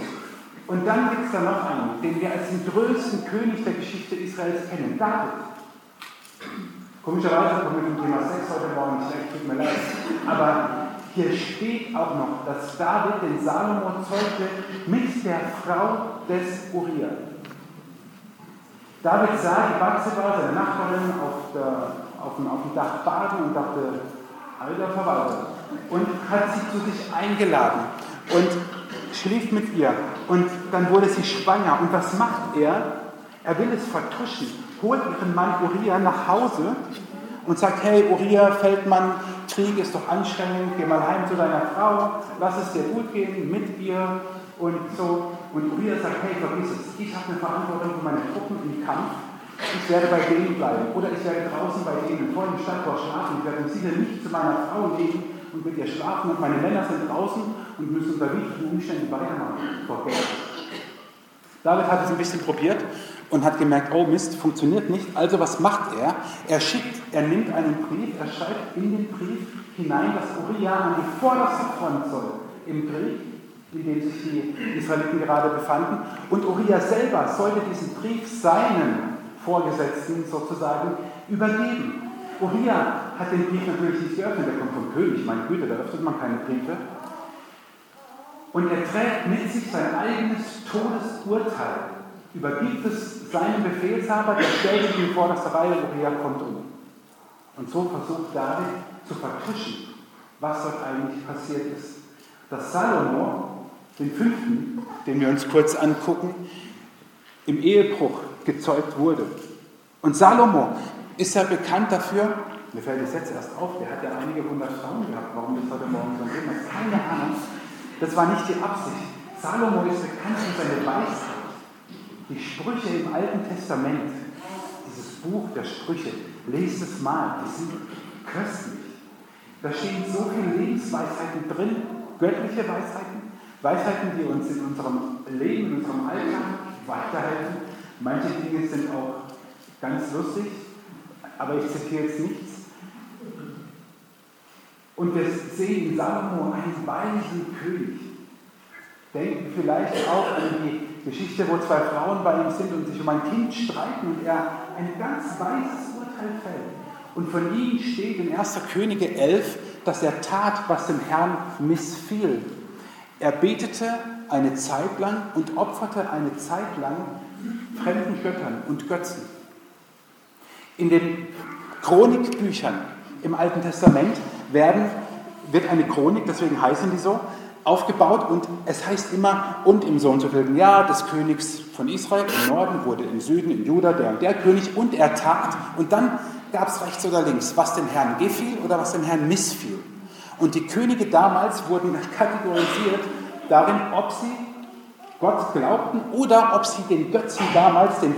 Und 0.67 0.87
dann 0.87 1.11
gibt 1.11 1.27
es 1.27 1.33
da 1.33 1.41
noch 1.41 1.65
einen, 1.65 2.03
den 2.03 2.21
wir 2.21 2.31
als 2.31 2.49
den 2.51 2.65
größten 2.67 3.25
König 3.25 3.65
der 3.65 3.73
Geschichte 3.73 4.15
Israels 4.15 4.69
kennen, 4.71 4.97
David. 4.99 5.33
Komischerweise 7.03 7.65
kommen 7.65 7.77
wir 7.77 7.97
zum 7.97 8.05
Thema 8.05 8.23
Sex 8.29 8.45
heute 8.49 8.75
Morgen 8.75 8.99
nicht, 8.99 9.33
tut 9.33 9.49
mir 9.49 9.65
leid. 9.65 9.77
Aber 10.27 10.92
hier 11.15 11.37
steht 11.37 11.95
auch 11.95 12.15
noch, 12.15 12.47
dass 12.47 12.77
David 12.79 13.23
den 13.23 13.45
Salomo 13.45 14.03
zeugte 14.09 14.49
mit 14.87 15.25
der 15.25 15.41
Frau 15.63 16.23
des 16.29 16.73
Uriah. 16.73 17.11
David 19.03 19.41
sah 19.41 19.69
die 19.69 19.81
Bathseba, 19.81 20.39
seine 20.41 20.53
Nachbarin, 20.53 21.13
auf, 21.21 21.53
der, 21.53 22.25
auf, 22.25 22.37
dem, 22.37 22.47
auf 22.47 22.63
dem 22.63 22.75
Dach 22.75 23.05
baden 23.05 23.45
und 23.45 23.55
dachte, 23.55 24.01
alter 24.61 24.93
Verwalter, 24.95 25.47
und 25.91 26.07
hat 26.31 26.55
sie 26.55 26.71
zu 26.71 26.85
sich 26.85 27.13
eingeladen 27.13 27.81
und 28.33 28.49
schläft 29.15 29.53
mit 29.53 29.75
ihr. 29.75 29.93
Und 30.29 30.49
dann 30.71 30.89
wurde 30.91 31.09
sie 31.09 31.25
schwanger. 31.25 31.79
Und 31.81 31.93
was 31.93 32.17
macht 32.17 32.57
er? 32.57 33.01
Er 33.45 33.59
will 33.59 33.69
es 33.77 33.87
vertuschen, 33.89 34.47
holt 34.81 35.01
ihren 35.05 35.35
Mann 35.35 35.55
Uriah 35.63 35.99
nach 35.99 36.29
Hause 36.29 36.77
und 37.47 37.59
sagt, 37.59 37.83
hey 37.83 38.05
Uriah, 38.09 38.53
Feldmann, 38.53 39.15
Krieg 39.55 39.79
ist 39.79 39.95
doch 39.95 40.09
anstrengend, 40.09 40.79
geh 40.79 40.87
mal 40.87 41.07
heim 41.07 41.29
zu 41.29 41.35
deiner 41.37 41.61
Frau, 41.75 42.25
lass 42.41 42.57
es 42.57 42.73
dir 42.73 42.85
gut 42.89 43.13
gehen 43.13 43.51
mit 43.51 43.79
ihr 43.79 44.21
und 44.59 44.97
so. 44.97 45.33
Und 45.53 45.73
Uriah 45.77 46.01
sagt, 46.01 46.25
hey, 46.25 46.41
vergiss 46.41 46.73
es, 46.73 46.99
ich 46.99 47.15
habe 47.15 47.29
eine 47.29 47.37
Verantwortung 47.37 48.01
für 48.01 48.05
meine 48.05 48.23
Truppen 48.33 48.57
im 48.65 48.85
Kampf, 48.87 49.13
ich 49.61 49.91
werde 49.91 50.07
bei 50.07 50.21
denen 50.21 50.57
bleiben 50.57 50.93
oder 50.95 51.09
ich 51.13 51.23
werde 51.25 51.51
draußen 51.53 51.85
bei 51.85 52.09
denen 52.09 52.33
vor 52.33 52.49
dem 52.49 52.59
Stadttor 52.65 52.97
schlafen, 52.97 53.37
ich 53.41 53.45
werde 53.45 53.69
sicher 53.69 53.93
nicht 53.93 54.25
zu 54.25 54.31
meiner 54.33 54.73
Frau 54.73 54.97
gehen 54.97 55.23
und 55.53 55.67
mit 55.67 55.77
ihr 55.77 55.87
schlafen 55.87 56.31
und 56.31 56.41
meine 56.41 56.57
Männer 56.57 56.89
sind 56.89 57.09
draußen 57.09 57.43
und 57.77 57.93
müssen 57.93 58.15
unter 58.15 58.33
widrigen 58.33 58.73
Umständen 58.73 59.13
weitermachen. 59.13 59.85
David 61.63 61.87
hat 61.87 62.05
es 62.05 62.11
ein 62.11 62.17
bisschen 62.17 62.41
probiert 62.41 62.81
und 63.33 63.45
hat 63.45 63.59
gemerkt, 63.59 63.93
oh 63.95 64.07
Mist, 64.07 64.37
funktioniert 64.37 64.91
nicht. 64.91 65.07
Also 65.17 65.41
was 65.41 65.59
macht 65.59 65.99
er? 65.99 66.15
Er 66.49 66.61
schickt, 66.61 67.01
er 67.13 67.23
nimmt 67.23 67.53
einen 67.53 67.77
Brief, 67.89 68.15
er 68.21 68.27
schreibt 68.27 68.77
in 68.77 68.95
den 68.95 69.09
Brief 69.09 69.47
hinein, 69.77 70.13
dass 70.15 70.29
Uriah 70.49 70.77
an 70.77 70.95
die 70.99 71.21
vorderste 71.21 71.65
Front 71.79 72.11
soll 72.11 72.33
im 72.67 72.91
Krieg, 72.91 73.21
in 73.73 73.85
dem 73.85 74.03
sich 74.03 74.13
die 74.23 74.79
Israeliten 74.79 75.19
gerade 75.23 75.49
befanden. 75.49 75.99
Und 76.29 76.45
Uriah 76.45 76.79
selber 76.79 77.27
sollte 77.35 77.61
diesen 77.71 77.95
Brief 77.95 78.29
seinen 78.29 79.17
Vorgesetzten 79.43 80.25
sozusagen 80.31 80.91
übergeben. 81.31 82.03
Uriah 82.39 83.15
hat 83.19 83.33
den 83.33 83.47
Brief 83.47 83.67
natürlich 83.67 84.03
nicht 84.03 84.17
geöffnet, 84.17 84.47
der 84.47 84.59
kommt 84.59 84.75
vom 84.75 84.93
König, 84.93 85.25
meine 85.25 85.45
Güte, 85.49 85.67
da 85.67 85.77
öffnet 85.77 86.03
man 86.05 86.21
keine 86.21 86.37
Briefe. 86.47 86.77
Und 88.53 88.71
er 88.71 88.85
trägt 88.85 89.27
mit 89.29 89.51
sich 89.51 89.73
sein 89.73 89.95
eigenes 89.95 90.67
Todesurteil 90.71 92.02
übergibt 92.35 92.87
es 92.87 93.31
seinem 93.31 93.65
Befehlshaber, 93.65 94.35
der 94.35 94.45
stellt 94.45 94.89
sich 94.89 95.09
in 95.09 95.15
vorderster 95.15 95.55
Reihe, 95.55 95.77
Uriah 95.95 96.11
kommt 96.23 96.41
um. 96.43 96.65
Und 97.57 97.71
so 97.71 97.83
versucht 97.85 98.35
David 98.35 98.67
zu 99.07 99.15
vertuschen, 99.15 99.95
was 100.41 100.63
dort 100.63 100.77
eigentlich 100.85 101.27
passiert 101.27 101.79
ist. 101.79 101.97
Dass 102.51 102.73
Salomo, 102.73 103.67
den 103.99 104.13
fünften, 104.13 104.83
den 105.07 105.21
wir 105.21 105.29
uns 105.29 105.49
kurz 105.49 105.75
angucken, 105.75 106.35
im 107.47 107.61
Ehebruch 107.61 108.21
gezeugt 108.45 108.99
wurde. 108.99 109.25
Und 110.01 110.17
Salomo 110.17 110.77
ist 111.17 111.35
ja 111.35 111.45
bekannt 111.45 111.93
dafür, 111.93 112.35
mir 112.73 112.83
fällt 112.83 113.03
es 113.03 113.13
jetzt 113.13 113.33
erst 113.35 113.51
auf, 113.59 113.79
der 113.79 113.91
hat 113.91 114.03
ja 114.03 114.11
einige 114.19 114.49
hundert 114.49 114.73
Frauen 114.73 115.07
gehabt, 115.11 115.35
warum 115.35 115.57
das 115.61 115.71
heute 115.71 115.91
Morgen 115.91 116.17
so 116.19 116.25
ein 116.25 116.31
Thema 116.31 116.53
ist, 116.53 116.71
keine 116.71 117.03
Ahnung. 117.03 117.37
Das 118.01 118.17
war 118.17 118.27
nicht 118.27 118.49
die 118.49 118.63
Absicht. 118.63 119.13
Salomo 119.41 119.83
ist 119.93 120.01
bekannt 120.01 120.39
für 120.39 120.63
seine 120.63 120.87
Weisheit. 120.87 121.32
Die 122.33 122.41
Sprüche 122.43 122.89
im 122.97 123.13
Alten 123.13 123.47
Testament, 123.47 124.11
dieses 124.89 125.17
Buch 125.17 125.49
der 125.55 125.65
Sprüche, 125.65 126.11
lest 126.47 126.83
es 126.83 127.01
mal, 127.03 127.45
die 127.45 127.59
sind 127.59 127.73
köstlich. 128.25 128.81
Da 129.63 129.71
stehen 129.71 130.05
so 130.11 130.31
viele 130.31 130.57
Lebensweisheiten 130.57 131.47
drin, 131.55 131.77
göttliche 132.19 132.67
Weisheiten, 132.67 133.33
Weisheiten, 133.61 134.13
die 134.19 134.25
uns 134.25 134.51
in 134.51 134.65
unserem 134.65 135.19
Leben, 135.39 135.67
in 135.67 135.79
unserem 135.79 136.09
Alltag 136.09 136.43
weiterhelfen. 136.87 137.57
Manche 138.01 138.29
Dinge 138.31 138.67
sind 138.67 138.89
auch 138.91 139.25
ganz 139.81 140.11
lustig, 140.15 140.47
aber 141.37 141.59
ich 141.59 141.71
zitiere 141.71 142.05
jetzt 142.05 142.21
nichts. 142.21 142.53
Und 144.97 145.15
wir 145.15 145.27
sehen 145.31 145.97
Salomo 145.97 146.53
einen 146.53 146.87
weisen 146.87 147.57
König. 147.63 148.01
Denken 149.13 149.53
vielleicht 149.55 150.09
auch 150.09 150.37
an 150.37 150.43
die 150.65 150.92
Geschichte, 151.05 151.47
wo 151.49 151.59
zwei 151.59 151.79
Frauen 151.81 152.23
bei 152.23 152.35
ihm 152.35 152.51
sind 152.51 152.73
und 152.73 152.87
sich 152.87 153.01
um 153.01 153.09
ein 153.09 153.23
Kind 153.31 153.53
streiten 153.53 154.07
und 154.07 154.27
er 154.27 154.53
ein 154.79 154.91
ganz 154.99 155.25
weises 155.39 155.97
Urteil 155.99 156.31
fällt. 156.43 156.83
Und 157.15 157.31
von 157.31 157.55
ihm 157.55 157.79
steht 157.79 158.19
in 158.19 158.37
1. 158.37 158.61
Könige 158.73 159.15
11, 159.15 159.59
dass 159.85 160.03
er 160.03 160.21
tat, 160.21 160.65
was 160.69 160.87
dem 160.87 161.01
Herrn 161.09 161.37
missfiel. 161.59 162.43
Er 163.21 163.33
betete 163.33 163.87
eine 164.29 164.55
Zeit 164.55 164.99
lang 164.99 165.17
und 165.35 165.57
opferte 165.57 166.09
eine 166.11 166.37
Zeit 166.37 166.79
lang 166.81 166.97
fremden 167.83 168.23
Göttern 168.23 168.63
und 168.69 168.89
Götzen. 168.89 169.23
In 170.79 170.89
den 170.89 171.27
Chronikbüchern 171.83 172.75
im 173.23 173.35
Alten 173.35 173.61
Testament 173.61 174.17
werden, 174.53 174.85
wird 175.51 175.69
eine 175.71 175.85
Chronik, 175.85 176.25
deswegen 176.27 176.61
heißen 176.61 176.91
die 176.91 176.99
so, 176.99 177.21
aufgebaut 177.65 178.29
und 178.31 178.49
es 178.67 178.87
heißt 178.87 179.13
immer, 179.13 179.57
und 179.65 179.85
im 179.85 179.99
so 179.99 180.11
und 180.11 180.21
so 180.21 180.29
vielten 180.29 180.57
Jahr 180.57 180.87
des 180.87 181.07
Königs 181.07 181.61
von 181.77 181.89
Israel 181.89 182.25
im 182.45 182.55
Norden 182.55 182.85
wurde 182.85 183.05
im 183.05 183.21
Süden, 183.21 183.51
in 183.51 183.65
Juda, 183.65 183.93
der 183.93 184.11
und 184.11 184.23
der 184.23 184.35
König 184.35 184.77
und 184.77 184.95
er 184.95 185.15
tat 185.15 185.57
und 185.77 185.93
dann 185.93 186.19
gab 186.53 186.69
es 186.69 186.85
rechts 186.85 187.07
oder 187.07 187.23
links, 187.23 187.57
was 187.57 187.75
dem 187.75 187.89
Herrn 187.89 188.19
gefiel 188.19 188.59
oder 188.65 188.79
was 188.79 188.93
dem 188.93 189.05
Herrn 189.05 189.27
missfiel. 189.27 189.79
Und 190.39 190.55
die 190.55 190.67
Könige 190.67 191.07
damals 191.07 191.69
wurden 191.69 191.97
kategorisiert 192.17 193.01
darin, 193.49 193.77
ob 193.95 194.13
sie 194.13 194.33
Gott 195.21 195.53
glaubten 195.53 196.01
oder 196.13 196.53
ob 196.55 196.67
sie 196.67 196.83
den 196.83 197.13
Götzen 197.13 197.47
damals, 197.55 198.01
den 198.01 198.15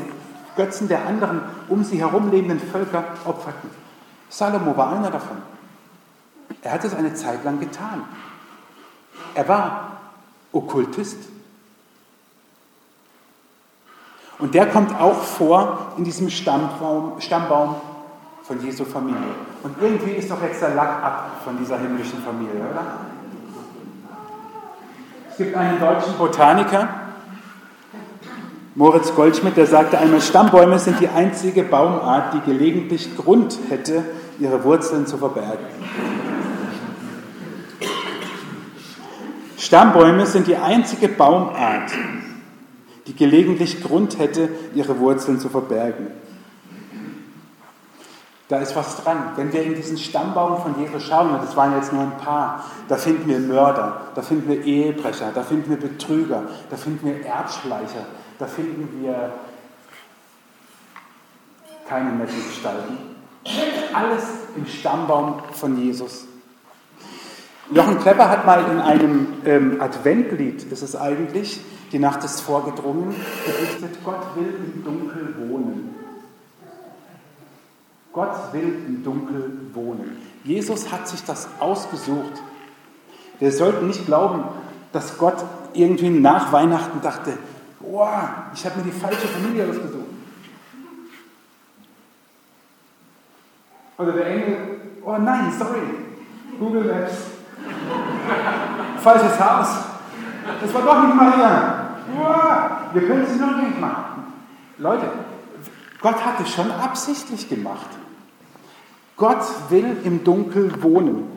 Götzen 0.56 0.88
der 0.88 1.06
anderen 1.06 1.42
um 1.68 1.84
sie 1.84 2.00
herum 2.00 2.30
lebenden 2.30 2.58
Völker 2.58 3.04
opferten. 3.24 3.70
Salomo 4.28 4.76
war 4.76 4.96
einer 4.96 5.10
davon. 5.10 5.36
Er 6.62 6.72
hat 6.72 6.84
es 6.84 6.94
eine 6.94 7.14
Zeit 7.14 7.44
lang 7.44 7.60
getan. 7.60 8.04
Er 9.34 9.48
war 9.48 9.92
Okkultist. 10.52 11.18
Und 14.38 14.54
der 14.54 14.66
kommt 14.66 14.98
auch 15.00 15.22
vor 15.22 15.92
in 15.96 16.04
diesem 16.04 16.28
Stammbaum, 16.28 17.20
Stammbaum 17.20 17.76
von 18.42 18.60
Jesu 18.64 18.84
Familie. 18.84 19.20
Und 19.62 19.76
irgendwie 19.80 20.12
ist 20.12 20.30
doch 20.30 20.42
jetzt 20.42 20.60
der 20.60 20.74
Lack 20.74 21.02
ab 21.02 21.30
von 21.44 21.56
dieser 21.58 21.78
himmlischen 21.78 22.22
Familie, 22.22 22.60
oder? 22.70 22.82
Es 25.30 25.36
gibt 25.38 25.56
einen 25.56 25.80
deutschen 25.80 26.16
Botaniker, 26.16 26.88
Moritz 28.76 29.14
Goldschmidt, 29.14 29.56
der 29.56 29.66
sagte 29.66 29.98
einmal, 29.98 30.20
Stammbäume 30.20 30.80
sind 30.80 30.98
die 30.98 31.08
einzige 31.08 31.62
Baumart, 31.62 32.34
die 32.34 32.40
gelegentlich 32.40 33.16
Grund 33.16 33.56
hätte, 33.68 34.02
ihre 34.40 34.64
Wurzeln 34.64 35.06
zu 35.06 35.16
verbergen. 35.16 35.64
Stammbäume 39.64 40.26
sind 40.26 40.46
die 40.46 40.56
einzige 40.56 41.08
Baumart, 41.08 41.90
die 43.06 43.16
gelegentlich 43.16 43.82
Grund 43.82 44.18
hätte, 44.18 44.50
ihre 44.74 44.98
Wurzeln 44.98 45.40
zu 45.40 45.48
verbergen. 45.48 46.08
Da 48.48 48.58
ist 48.58 48.76
was 48.76 49.02
dran. 49.02 49.32
Wenn 49.36 49.54
wir 49.54 49.62
in 49.62 49.74
diesen 49.74 49.96
Stammbaum 49.96 50.60
von 50.60 50.78
Jesus 50.78 51.04
schauen, 51.04 51.30
und 51.30 51.42
das 51.42 51.56
waren 51.56 51.74
jetzt 51.76 51.94
nur 51.94 52.02
ein 52.02 52.18
paar, 52.18 52.62
da 52.88 52.96
finden 52.96 53.26
wir 53.26 53.38
Mörder, 53.38 54.02
da 54.14 54.20
finden 54.20 54.50
wir 54.50 54.62
Ehebrecher, 54.62 55.30
da 55.34 55.42
finden 55.42 55.70
wir 55.70 55.78
Betrüger, 55.78 56.42
da 56.68 56.76
finden 56.76 57.06
wir 57.06 57.24
Erbschleicher, 57.24 58.04
da 58.38 58.46
finden 58.46 59.02
wir 59.02 59.32
keine 61.88 62.12
netten 62.12 62.44
Gestalten. 62.50 62.98
Alles 63.94 64.24
im 64.56 64.66
Stammbaum 64.66 65.42
von 65.52 65.78
Jesus. 65.82 66.26
Jochen 67.70 67.98
Klepper 67.98 68.28
hat 68.28 68.44
mal 68.44 68.62
in 68.70 68.80
einem 68.80 69.26
ähm, 69.46 69.80
Adventlied, 69.80 70.64
ist 70.64 70.82
es 70.82 70.94
eigentlich, 70.94 71.60
die 71.92 71.98
Nacht 71.98 72.22
ist 72.24 72.40
vorgedrungen, 72.40 73.14
gedichtet, 73.46 73.98
Gott 74.04 74.36
will 74.36 74.54
im 74.54 74.84
Dunkel 74.84 75.34
wohnen. 75.38 75.94
Gott 78.12 78.52
will 78.52 78.84
im 78.86 79.02
Dunkel 79.02 79.50
wohnen. 79.72 80.18
Jesus 80.44 80.92
hat 80.92 81.08
sich 81.08 81.24
das 81.24 81.48
ausgesucht. 81.58 82.42
Wir 83.40 83.50
sollten 83.50 83.86
nicht 83.86 84.06
glauben, 84.06 84.44
dass 84.92 85.16
Gott 85.18 85.42
irgendwie 85.72 86.10
nach 86.10 86.52
Weihnachten 86.52 87.00
dachte, 87.00 87.38
boah, 87.80 88.46
ich 88.54 88.64
habe 88.64 88.78
mir 88.78 88.84
die 88.84 88.92
falsche 88.92 89.26
Familie 89.26 89.68
ausgesucht. 89.68 90.04
Oder 93.96 94.12
der 94.12 94.26
Engel, 94.26 94.56
oh 95.04 95.16
nein, 95.18 95.52
sorry, 95.58 95.80
Google 96.58 96.84
Maps, 96.84 97.33
Falsches 98.98 99.40
Haus. 99.40 99.68
Das 100.60 100.74
war 100.74 100.82
doch 100.82 101.02
nicht 101.02 101.14
Maria. 101.14 101.84
Wir 102.92 103.06
können 103.06 103.22
es 103.22 103.38
nur 103.38 103.56
nicht 103.56 103.80
machen. 103.80 104.32
Leute, 104.78 105.06
Gott 106.00 106.24
hat 106.24 106.40
es 106.40 106.50
schon 106.50 106.70
absichtlich 106.70 107.48
gemacht. 107.48 107.88
Gott 109.16 109.44
will 109.70 109.96
im 110.04 110.24
Dunkel 110.24 110.82
wohnen. 110.82 111.30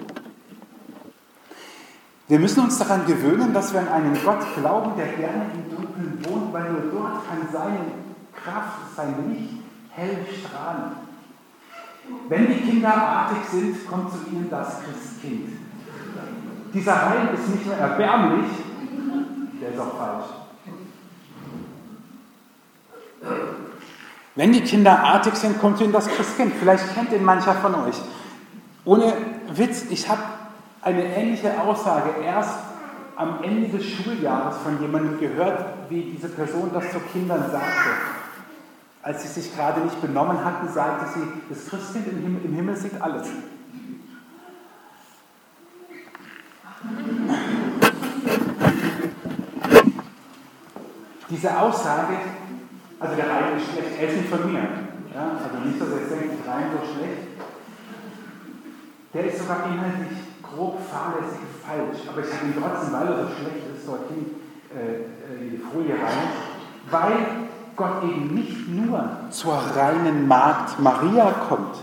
Wir 2.28 2.40
müssen 2.40 2.64
uns 2.64 2.78
daran 2.78 3.06
gewöhnen, 3.06 3.54
dass 3.54 3.74
wir 3.74 3.80
an 3.80 3.88
einen 3.88 4.18
Gott 4.26 4.46
glauben, 4.56 4.92
der 4.98 5.08
gerne 5.08 5.46
im 5.54 5.76
Dunkeln 5.76 6.20
wohnt, 6.28 6.54
weil 6.54 6.72
nur 6.72 6.92
dort 6.92 7.28
kann 7.28 7.48
seine 7.54 7.80
Kraft, 8.36 8.96
sein 8.96 9.16
Licht 9.30 9.64
hell 9.92 10.26
strahlen. 10.40 10.92
Wenn 12.28 12.48
die 12.48 12.62
Kinder 12.70 12.94
artig 12.94 13.38
sind, 13.50 13.88
kommt 13.88 14.12
zu 14.12 14.18
ihnen 14.32 14.50
das 14.50 14.82
Christkind. 14.82 15.67
Dieser 16.78 16.94
Reim 16.94 17.30
ist 17.34 17.50
nicht 17.50 17.66
nur 17.66 17.74
erbärmlich, 17.74 18.52
der 19.60 19.70
ist 19.72 19.80
auch 19.80 19.98
falsch. 19.98 20.26
Wenn 24.36 24.54
die 24.54 24.62
Kinder 24.62 25.00
artig 25.00 25.34
sind, 25.34 25.60
kommt 25.60 25.82
ihnen 25.82 25.92
das 25.92 26.08
Christkind. 26.08 26.54
Vielleicht 26.60 26.94
kennt 26.94 27.12
ihn 27.14 27.26
mancher 27.26 27.56
von 27.56 27.74
euch. 27.74 27.96
Ohne 28.86 29.12
Witz, 29.56 29.86
ich 29.90 30.08
habe 30.08 30.22
eine 30.84 31.04
ähnliche 31.16 31.60
Aussage 31.60 32.12
erst 32.24 32.60
am 33.16 33.44
Ende 33.44 33.76
des 33.76 33.84
Schuljahres 33.84 34.58
von 34.58 34.80
jemandem 34.80 35.20
gehört, 35.20 35.66
wie 35.90 36.04
diese 36.04 36.30
Person 36.30 36.70
das 36.76 36.92
zu 36.92 37.00
Kindern 37.12 37.50
sagte. 37.52 37.90
Als 39.02 39.24
sie 39.24 39.42
sich 39.42 39.56
gerade 39.56 39.82
nicht 39.82 40.00
benommen 40.00 40.46
hatten, 40.46 40.72
sagte 40.72 41.08
sie, 41.16 41.28
das 41.50 41.68
Christkind 41.68 42.08
im 42.08 42.22
Himmel, 42.22 42.46
im 42.46 42.54
Himmel 42.54 42.76
sieht 42.76 43.02
alles. 43.02 43.28
Diese 51.30 51.60
Aussage, 51.60 52.14
also 53.00 53.16
der 53.16 53.30
Reim 53.30 53.58
ist 53.58 53.72
schlecht, 53.72 54.00
er 54.00 54.10
ist 54.10 54.18
nicht 54.18 54.30
von 54.30 54.52
mir. 54.52 54.60
Ja, 55.14 55.32
also 55.44 55.66
nicht, 55.66 55.82
dass 55.82 55.90
er 55.90 56.00
jetzt 56.00 56.12
denkt, 56.12 56.48
Reim 56.48 56.66
so 56.72 56.94
schlecht. 56.94 57.28
Der 59.14 59.26
ist 59.26 59.40
sogar 59.40 59.66
inhaltlich 59.66 60.18
grob 60.44 60.80
fahrlässig 60.90 61.40
falsch, 61.66 62.08
aber 62.08 62.22
ich 62.22 62.34
habe 62.34 62.46
ihn 62.46 62.54
trotzdem, 62.62 62.94
weil 62.94 63.08
er 63.08 63.16
so 63.24 63.30
schlecht 63.36 63.66
ist, 63.76 63.88
dorthin 63.88 64.26
äh, 64.76 65.44
in 65.44 65.52
die 65.52 65.58
Folie 65.58 65.94
rein, 65.94 66.30
weil 66.92 67.48
Gott 67.76 68.04
eben 68.04 68.36
nicht 68.36 68.68
nur 68.70 69.10
zur 69.32 69.56
reinen 69.76 70.28
Magd 70.28 70.80
Maria 70.80 71.32
kommt, 71.50 71.78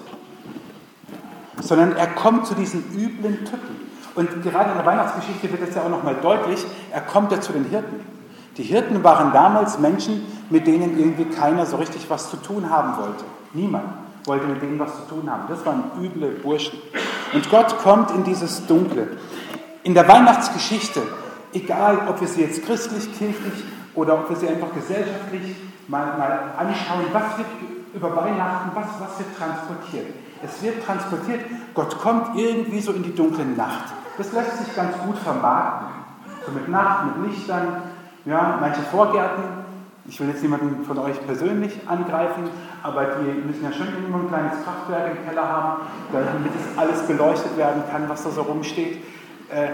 sondern 1.60 1.96
er 1.96 2.08
kommt 2.08 2.46
zu 2.46 2.54
diesen 2.54 2.84
üblen 2.94 3.44
Typen. 3.44 3.93
Und 4.14 4.42
gerade 4.42 4.70
in 4.70 4.76
der 4.76 4.86
Weihnachtsgeschichte 4.86 5.50
wird 5.50 5.68
es 5.68 5.74
ja 5.74 5.82
auch 5.82 5.88
nochmal 5.88 6.16
deutlich, 6.22 6.64
er 6.92 7.00
kommt 7.00 7.32
ja 7.32 7.40
zu 7.40 7.52
den 7.52 7.64
Hirten. 7.64 8.00
Die 8.56 8.62
Hirten 8.62 9.02
waren 9.02 9.32
damals 9.32 9.78
Menschen, 9.80 10.22
mit 10.50 10.66
denen 10.66 10.98
irgendwie 10.98 11.24
keiner 11.24 11.66
so 11.66 11.76
richtig 11.76 12.08
was 12.08 12.30
zu 12.30 12.36
tun 12.36 12.70
haben 12.70 12.96
wollte. 12.96 13.24
Niemand 13.52 13.84
wollte 14.24 14.46
mit 14.46 14.62
denen 14.62 14.78
was 14.78 14.94
zu 14.94 15.14
tun 15.14 15.28
haben. 15.30 15.44
Das 15.48 15.66
waren 15.66 15.90
üble 16.00 16.28
Burschen. 16.42 16.78
Und 17.32 17.50
Gott 17.50 17.76
kommt 17.78 18.12
in 18.12 18.22
dieses 18.22 18.64
Dunkle. 18.66 19.08
In 19.82 19.94
der 19.94 20.06
Weihnachtsgeschichte, 20.06 21.02
egal 21.52 21.98
ob 22.08 22.20
wir 22.20 22.28
sie 22.28 22.42
jetzt 22.42 22.64
christlich, 22.64 23.06
kirchlich 23.18 23.64
oder 23.94 24.14
ob 24.14 24.30
wir 24.30 24.36
sie 24.36 24.48
einfach 24.48 24.72
gesellschaftlich 24.72 25.56
mal, 25.88 26.16
mal 26.16 26.52
anschauen, 26.56 27.06
was 27.12 27.38
wird 27.38 27.48
über 27.92 28.14
Weihnachten, 28.16 28.70
was, 28.74 28.86
was 29.00 29.18
wird 29.18 29.36
transportiert? 29.36 30.06
Es 30.42 30.62
wird 30.62 30.84
transportiert, 30.84 31.40
Gott 31.74 31.98
kommt 31.98 32.38
irgendwie 32.38 32.80
so 32.80 32.92
in 32.92 33.02
die 33.02 33.14
dunkle 33.14 33.44
Nacht. 33.44 33.92
Das 34.16 34.32
lässt 34.32 34.64
sich 34.64 34.74
ganz 34.76 34.96
gut 34.98 35.18
vermarkten. 35.18 35.88
So 36.46 36.52
mit 36.52 36.68
Nacht, 36.68 37.06
mit 37.06 37.30
Lichtern, 37.30 37.82
ja, 38.24 38.58
manche 38.60 38.82
Vorgärten 38.82 39.64
ich 40.06 40.20
will 40.20 40.28
jetzt 40.28 40.42
niemanden 40.42 40.84
von 40.84 40.98
euch 40.98 41.18
persönlich 41.26 41.72
angreifen, 41.86 42.50
aber 42.82 43.04
die 43.04 43.40
müssen 43.40 43.64
ja 43.64 43.72
schon 43.72 43.88
immer 44.04 44.18
ein 44.18 44.28
kleines 44.28 44.52
Kraftwerk 44.62 45.16
im 45.16 45.26
Keller 45.26 45.48
haben, 45.48 45.82
damit 46.12 46.52
es 46.54 46.78
alles 46.78 47.06
beleuchtet 47.06 47.56
werden 47.56 47.82
kann, 47.90 48.08
was 48.08 48.22
da 48.22 48.30
so 48.30 48.42
rumsteht. 48.42 48.98
Äh, 49.48 49.68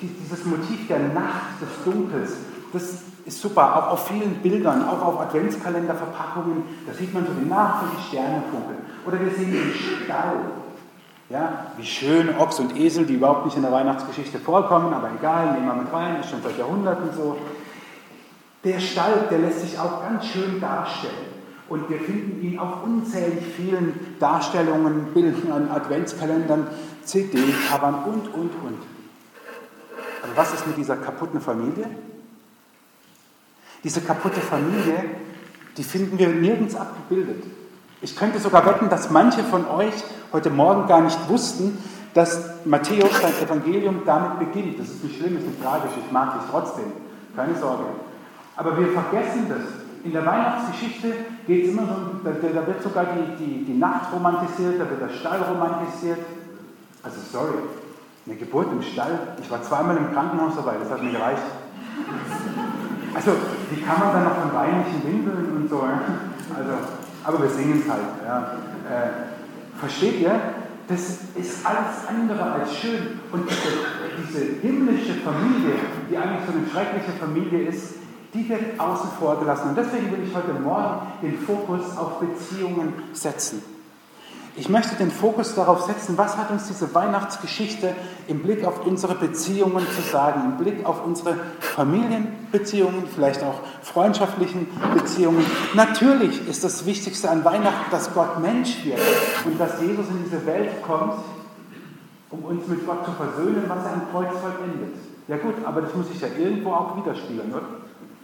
dieses 0.00 0.44
Motiv 0.46 0.88
der 0.88 1.00
Nacht, 1.00 1.60
des 1.60 1.84
Dunkels, 1.84 2.32
das 2.72 3.02
ist 3.24 3.40
super, 3.40 3.76
auch 3.76 3.92
auf 3.92 4.08
vielen 4.08 4.36
Bildern, 4.36 4.88
auch 4.88 5.02
auf 5.02 5.20
Adventskalenderverpackungen, 5.20 6.64
da 6.86 6.94
sieht 6.94 7.12
man 7.12 7.26
so 7.26 7.32
die 7.34 7.48
Nacht 7.48 7.84
und 7.84 7.90
die 7.98 8.08
Sterne 8.08 8.42
funkeln. 8.50 8.78
Oder 9.06 9.20
wir 9.20 9.30
sehen 9.30 9.52
den 9.52 9.72
Stall. 9.74 10.61
Ja, 11.32 11.68
wie 11.78 11.86
schön 11.86 12.36
Ochs 12.36 12.58
und 12.60 12.76
Esel, 12.76 13.06
die 13.06 13.14
überhaupt 13.14 13.46
nicht 13.46 13.56
in 13.56 13.62
der 13.62 13.72
Weihnachtsgeschichte 13.72 14.38
vorkommen, 14.38 14.92
aber 14.92 15.08
egal, 15.18 15.54
nehmen 15.54 15.64
wir 15.64 15.76
mit 15.76 15.90
rein, 15.90 16.20
ist 16.20 16.28
schon 16.28 16.42
seit 16.42 16.58
Jahrhunderten 16.58 17.08
so. 17.16 17.38
Der 18.64 18.78
Stall, 18.78 19.28
der 19.30 19.38
lässt 19.38 19.60
sich 19.60 19.78
auch 19.78 20.02
ganz 20.02 20.26
schön 20.26 20.60
darstellen. 20.60 21.32
Und 21.70 21.88
wir 21.88 21.98
finden 22.00 22.42
ihn 22.42 22.58
auf 22.58 22.84
unzählig 22.84 23.46
vielen 23.56 24.18
Darstellungen, 24.20 25.14
Bildern 25.14 25.70
Adventskalendern, 25.70 26.66
CD-Covern 27.02 28.04
und, 28.04 28.28
und, 28.34 28.50
und. 28.62 28.82
Aber 30.22 30.36
was 30.36 30.52
ist 30.52 30.66
mit 30.66 30.76
dieser 30.76 30.96
kaputten 30.98 31.40
Familie? 31.40 31.86
Diese 33.82 34.02
kaputte 34.02 34.40
Familie, 34.42 35.02
die 35.78 35.82
finden 35.82 36.18
wir 36.18 36.28
nirgends 36.28 36.76
abgebildet. 36.76 37.42
Ich 38.02 38.16
könnte 38.16 38.40
sogar 38.40 38.66
wetten, 38.66 38.88
dass 38.88 39.10
manche 39.10 39.44
von 39.44 39.64
euch 39.68 39.94
heute 40.32 40.50
Morgen 40.50 40.88
gar 40.88 41.00
nicht 41.02 41.28
wussten, 41.28 41.78
dass 42.14 42.64
Matthäus 42.64 43.20
sein 43.20 43.32
Evangelium 43.40 44.02
damit 44.04 44.40
beginnt. 44.40 44.80
Das 44.80 44.88
ist 44.88 45.04
nicht 45.04 45.18
schlimm, 45.18 45.34
das 45.34 45.44
ist 45.44 45.50
nicht 45.50 45.62
tragisch, 45.62 45.92
ich 46.04 46.10
mag 46.10 46.34
dich 46.34 46.50
trotzdem. 46.50 46.92
Keine 47.36 47.54
Sorge. 47.54 47.84
Aber 48.56 48.76
wir 48.76 48.88
vergessen 48.88 49.46
das. 49.48 49.62
In 50.04 50.10
der 50.10 50.26
Weihnachtsgeschichte 50.26 51.12
geht 51.46 51.64
es 51.64 51.70
immer 51.70 51.82
so, 51.82 51.94
da, 52.24 52.30
da, 52.32 52.66
wird 52.66 52.82
sogar 52.82 53.06
die, 53.06 53.44
die, 53.44 53.64
die 53.64 53.78
Nacht 53.78 54.12
romantisiert, 54.12 54.80
da 54.80 54.90
wird 54.90 55.00
der 55.00 55.14
Stall 55.16 55.40
romantisiert. 55.40 56.18
Also 57.04 57.18
sorry, 57.30 57.54
eine 58.26 58.34
Geburt 58.34 58.66
im 58.72 58.82
Stall, 58.82 59.36
ich 59.40 59.48
war 59.48 59.62
zweimal 59.62 59.96
im 59.96 60.12
Krankenhaus 60.12 60.56
dabei, 60.56 60.74
das 60.82 60.90
hat 60.90 61.02
mir 61.04 61.12
gereicht. 61.12 61.42
Also, 63.14 63.30
wie 63.70 63.80
kann 63.80 64.00
man 64.00 64.12
dann 64.12 64.24
noch 64.24 64.36
von 64.36 64.50
reinlichen 64.50 65.04
Windeln 65.04 65.56
und 65.56 65.70
so? 65.70 65.82
Also, 65.82 66.72
aber 67.24 67.42
wir 67.42 67.50
singen 67.50 67.82
es 67.84 67.90
halt. 67.90 68.02
Ja. 68.24 68.40
Äh, 68.88 69.78
versteht 69.78 70.20
ihr? 70.20 70.40
Das 70.88 71.00
ist 71.00 71.64
alles 71.64 72.06
andere 72.08 72.42
als 72.42 72.74
schön. 72.76 73.20
Und 73.30 73.48
diese, 73.48 74.38
diese 74.40 74.60
himmlische 74.60 75.14
Familie, 75.14 75.74
die 76.10 76.16
eigentlich 76.16 76.44
so 76.46 76.52
eine 76.52 76.68
schreckliche 76.68 77.12
Familie 77.18 77.68
ist, 77.68 77.94
die 78.34 78.48
wird 78.48 78.78
außen 78.78 79.10
vor 79.18 79.38
gelassen. 79.38 79.70
Und 79.70 79.78
deswegen 79.78 80.10
will 80.10 80.24
ich 80.26 80.34
heute 80.34 80.52
Morgen 80.54 81.06
den 81.22 81.38
Fokus 81.38 81.96
auf 81.96 82.18
Beziehungen 82.18 82.94
setzen. 83.12 83.62
Ich 84.54 84.68
möchte 84.68 84.96
den 84.96 85.10
Fokus 85.10 85.54
darauf 85.54 85.86
setzen, 85.86 86.18
was 86.18 86.36
hat 86.36 86.50
uns 86.50 86.68
diese 86.68 86.94
Weihnachtsgeschichte 86.94 87.94
im 88.28 88.42
Blick 88.42 88.66
auf 88.66 88.84
unsere 88.84 89.14
Beziehungen 89.14 89.86
zu 89.96 90.02
sagen, 90.02 90.42
im 90.44 90.56
Blick 90.58 90.84
auf 90.84 91.06
unsere 91.06 91.36
Familienbeziehungen, 91.60 93.04
vielleicht 93.06 93.42
auch 93.42 93.60
freundschaftlichen 93.80 94.68
Beziehungen. 94.92 95.44
Natürlich 95.72 96.46
ist 96.46 96.64
das 96.64 96.84
Wichtigste 96.84 97.30
an 97.30 97.46
Weihnachten, 97.46 97.90
dass 97.90 98.12
Gott 98.12 98.40
Mensch 98.40 98.84
wird 98.84 99.00
und 99.46 99.58
dass 99.58 99.80
Jesus 99.80 100.06
in 100.10 100.24
diese 100.24 100.44
Welt 100.44 100.82
kommt, 100.82 101.14
um 102.28 102.44
uns 102.44 102.66
mit 102.66 102.86
Gott 102.86 103.06
zu 103.06 103.12
versöhnen, 103.12 103.64
was 103.68 103.84
er 103.84 103.92
am 103.94 104.02
Kreuz 104.12 104.38
vollendet. 104.38 104.96
Ja 105.28 105.38
gut, 105.38 105.54
aber 105.64 105.80
das 105.80 105.94
muss 105.94 106.08
sich 106.08 106.20
ja 106.20 106.28
irgendwo 106.38 106.72
auch 106.72 106.96
widerspiegeln, 106.98 107.50
oder? 107.52 107.62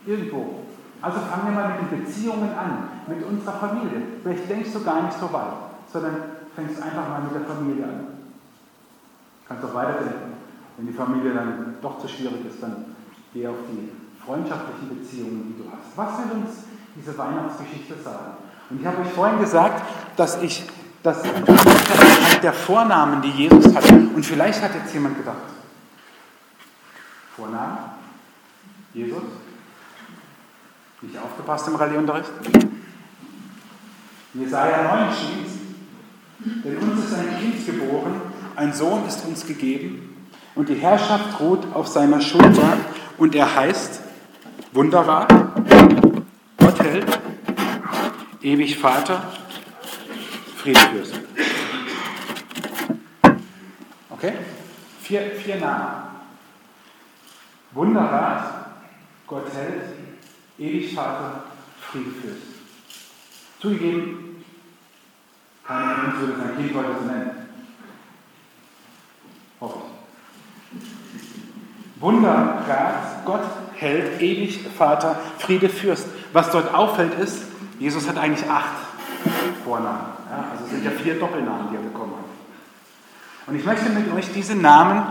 Irgendwo. 0.05 0.61
Also 1.01 1.21
fangen 1.21 1.55
wir 1.55 1.63
mal 1.63 1.69
mit 1.71 1.91
den 1.91 2.05
Beziehungen 2.05 2.51
an, 2.59 2.89
mit 3.07 3.25
unserer 3.25 3.53
Familie. 3.53 4.03
Vielleicht 4.23 4.51
denkst 4.51 4.71
du 4.75 4.83
gar 4.83 5.03
nicht 5.05 5.19
so 5.19 5.33
weit, 5.33 5.68
sondern 5.93 6.17
fängst 6.55 6.83
einfach 6.83 7.09
mal 7.09 7.23
mit 7.23 7.35
der 7.35 7.43
Familie 7.43 7.85
an. 7.85 8.07
Kannst 9.47 9.65
auch 9.65 9.75
weiterdenken. 9.75 10.35
Wenn 10.77 10.87
die 10.87 10.93
Familie 10.93 11.35
dann 11.35 11.77
doch 11.81 11.99
zu 11.99 12.09
schwierig 12.09 12.45
ist, 12.49 12.63
dann 12.63 12.95
geh 13.33 13.47
auf 13.47 13.57
die 13.71 13.91
freundschaftlichen 14.25 14.89
Beziehungen, 14.99 15.55
die 15.57 15.63
du 15.63 15.71
hast. 15.71 15.97
Was 15.97 16.19
will 16.19 16.43
uns 16.43 16.51
diese 16.95 17.17
Weihnachtsgeschichte 17.17 17.95
sagen? 18.03 18.37
Und 18.71 18.81
ich 18.81 18.87
habe 18.87 19.01
euch 19.01 19.09
vorhin 19.09 19.39
gesagt, 19.41 19.83
dass 20.17 20.43
ich 20.43 20.65
das 21.03 21.23
der 22.43 22.53
Vornamen, 22.53 23.23
die 23.23 23.31
Jesus 23.31 23.75
hatte. 23.75 23.95
Und 23.95 24.25
vielleicht 24.25 24.63
hat 24.63 24.75
jetzt 24.75 24.93
jemand 24.93 25.17
gedacht, 25.17 25.37
Vornamen? 27.37 27.79
Jesus? 28.93 29.23
Nicht 31.01 31.19
aufgepasst 31.19 31.69
im 31.69 31.77
Rallyeunterricht? 31.77 32.31
Jesaja 34.35 34.83
9 34.83 35.15
schließt, 35.15 35.58
denn 36.39 36.77
uns 36.79 37.05
ist 37.05 37.15
ein 37.15 37.39
Kind 37.41 37.67
geboren, 37.67 38.21
ein 38.57 38.73
Sohn 38.73 39.07
ist 39.07 39.25
uns 39.25 39.47
gegeben 39.47 40.27
und 40.55 40.69
die 40.69 40.75
Herrschaft 40.75 41.41
ruht 41.41 41.67
auf 41.75 41.89
seiner 41.89 42.21
Schulter 42.21 42.79
und 43.17 43.35
er 43.35 43.55
heißt 43.55 44.03
Wunderrat, 44.73 45.33
Gott 46.59 46.81
hält, 46.81 47.19
ewig 48.43 48.79
Vater, 48.79 49.33
Friedefürst. 50.57 51.15
Okay? 54.11 54.33
Vier, 55.03 55.33
vier 55.43 55.57
Namen. 55.57 56.09
Wunderrat, 57.73 58.67
Gott 59.27 59.53
hält, 59.55 59.83
ewig 60.59 60.95
Vater, 60.95 61.45
Friede 61.81 62.11
Fürst. 62.11 62.43
Zugegeben, 63.61 64.28
von 65.69 66.07
uns 66.07 66.21
würde 66.21 66.39
sein 66.39 66.57
Kind 66.57 66.75
heute 66.75 66.89
so 66.99 67.05
nennen. 67.07 67.31
Hoffe 69.61 69.79
ich. 70.73 72.01
Wunderrat, 72.01 73.25
Gott 73.25 73.43
hält, 73.75 74.21
ewig 74.23 74.67
Vater, 74.77 75.21
Friede 75.39 75.69
Fürst. 75.69 76.07
Was 76.33 76.51
dort 76.51 76.73
auffällt 76.75 77.15
ist, 77.19 77.43
Jesus 77.79 78.09
hat 78.09 78.17
eigentlich 78.17 78.49
acht 78.49 78.73
Vornamen. 79.65 79.99
Ja, 80.31 80.47
also 80.53 80.65
es 80.65 80.71
sind 80.71 80.85
ja 80.85 80.91
vier 80.91 81.19
Doppelnamen, 81.19 81.71
die 81.71 81.77
er 81.77 81.83
bekommen 81.83 82.13
hat. 82.13 83.49
Und 83.49 83.57
ich 83.57 83.65
möchte 83.65 83.91
mit 83.91 84.13
euch 84.15 84.33
diese 84.33 84.55
Namen 84.55 85.03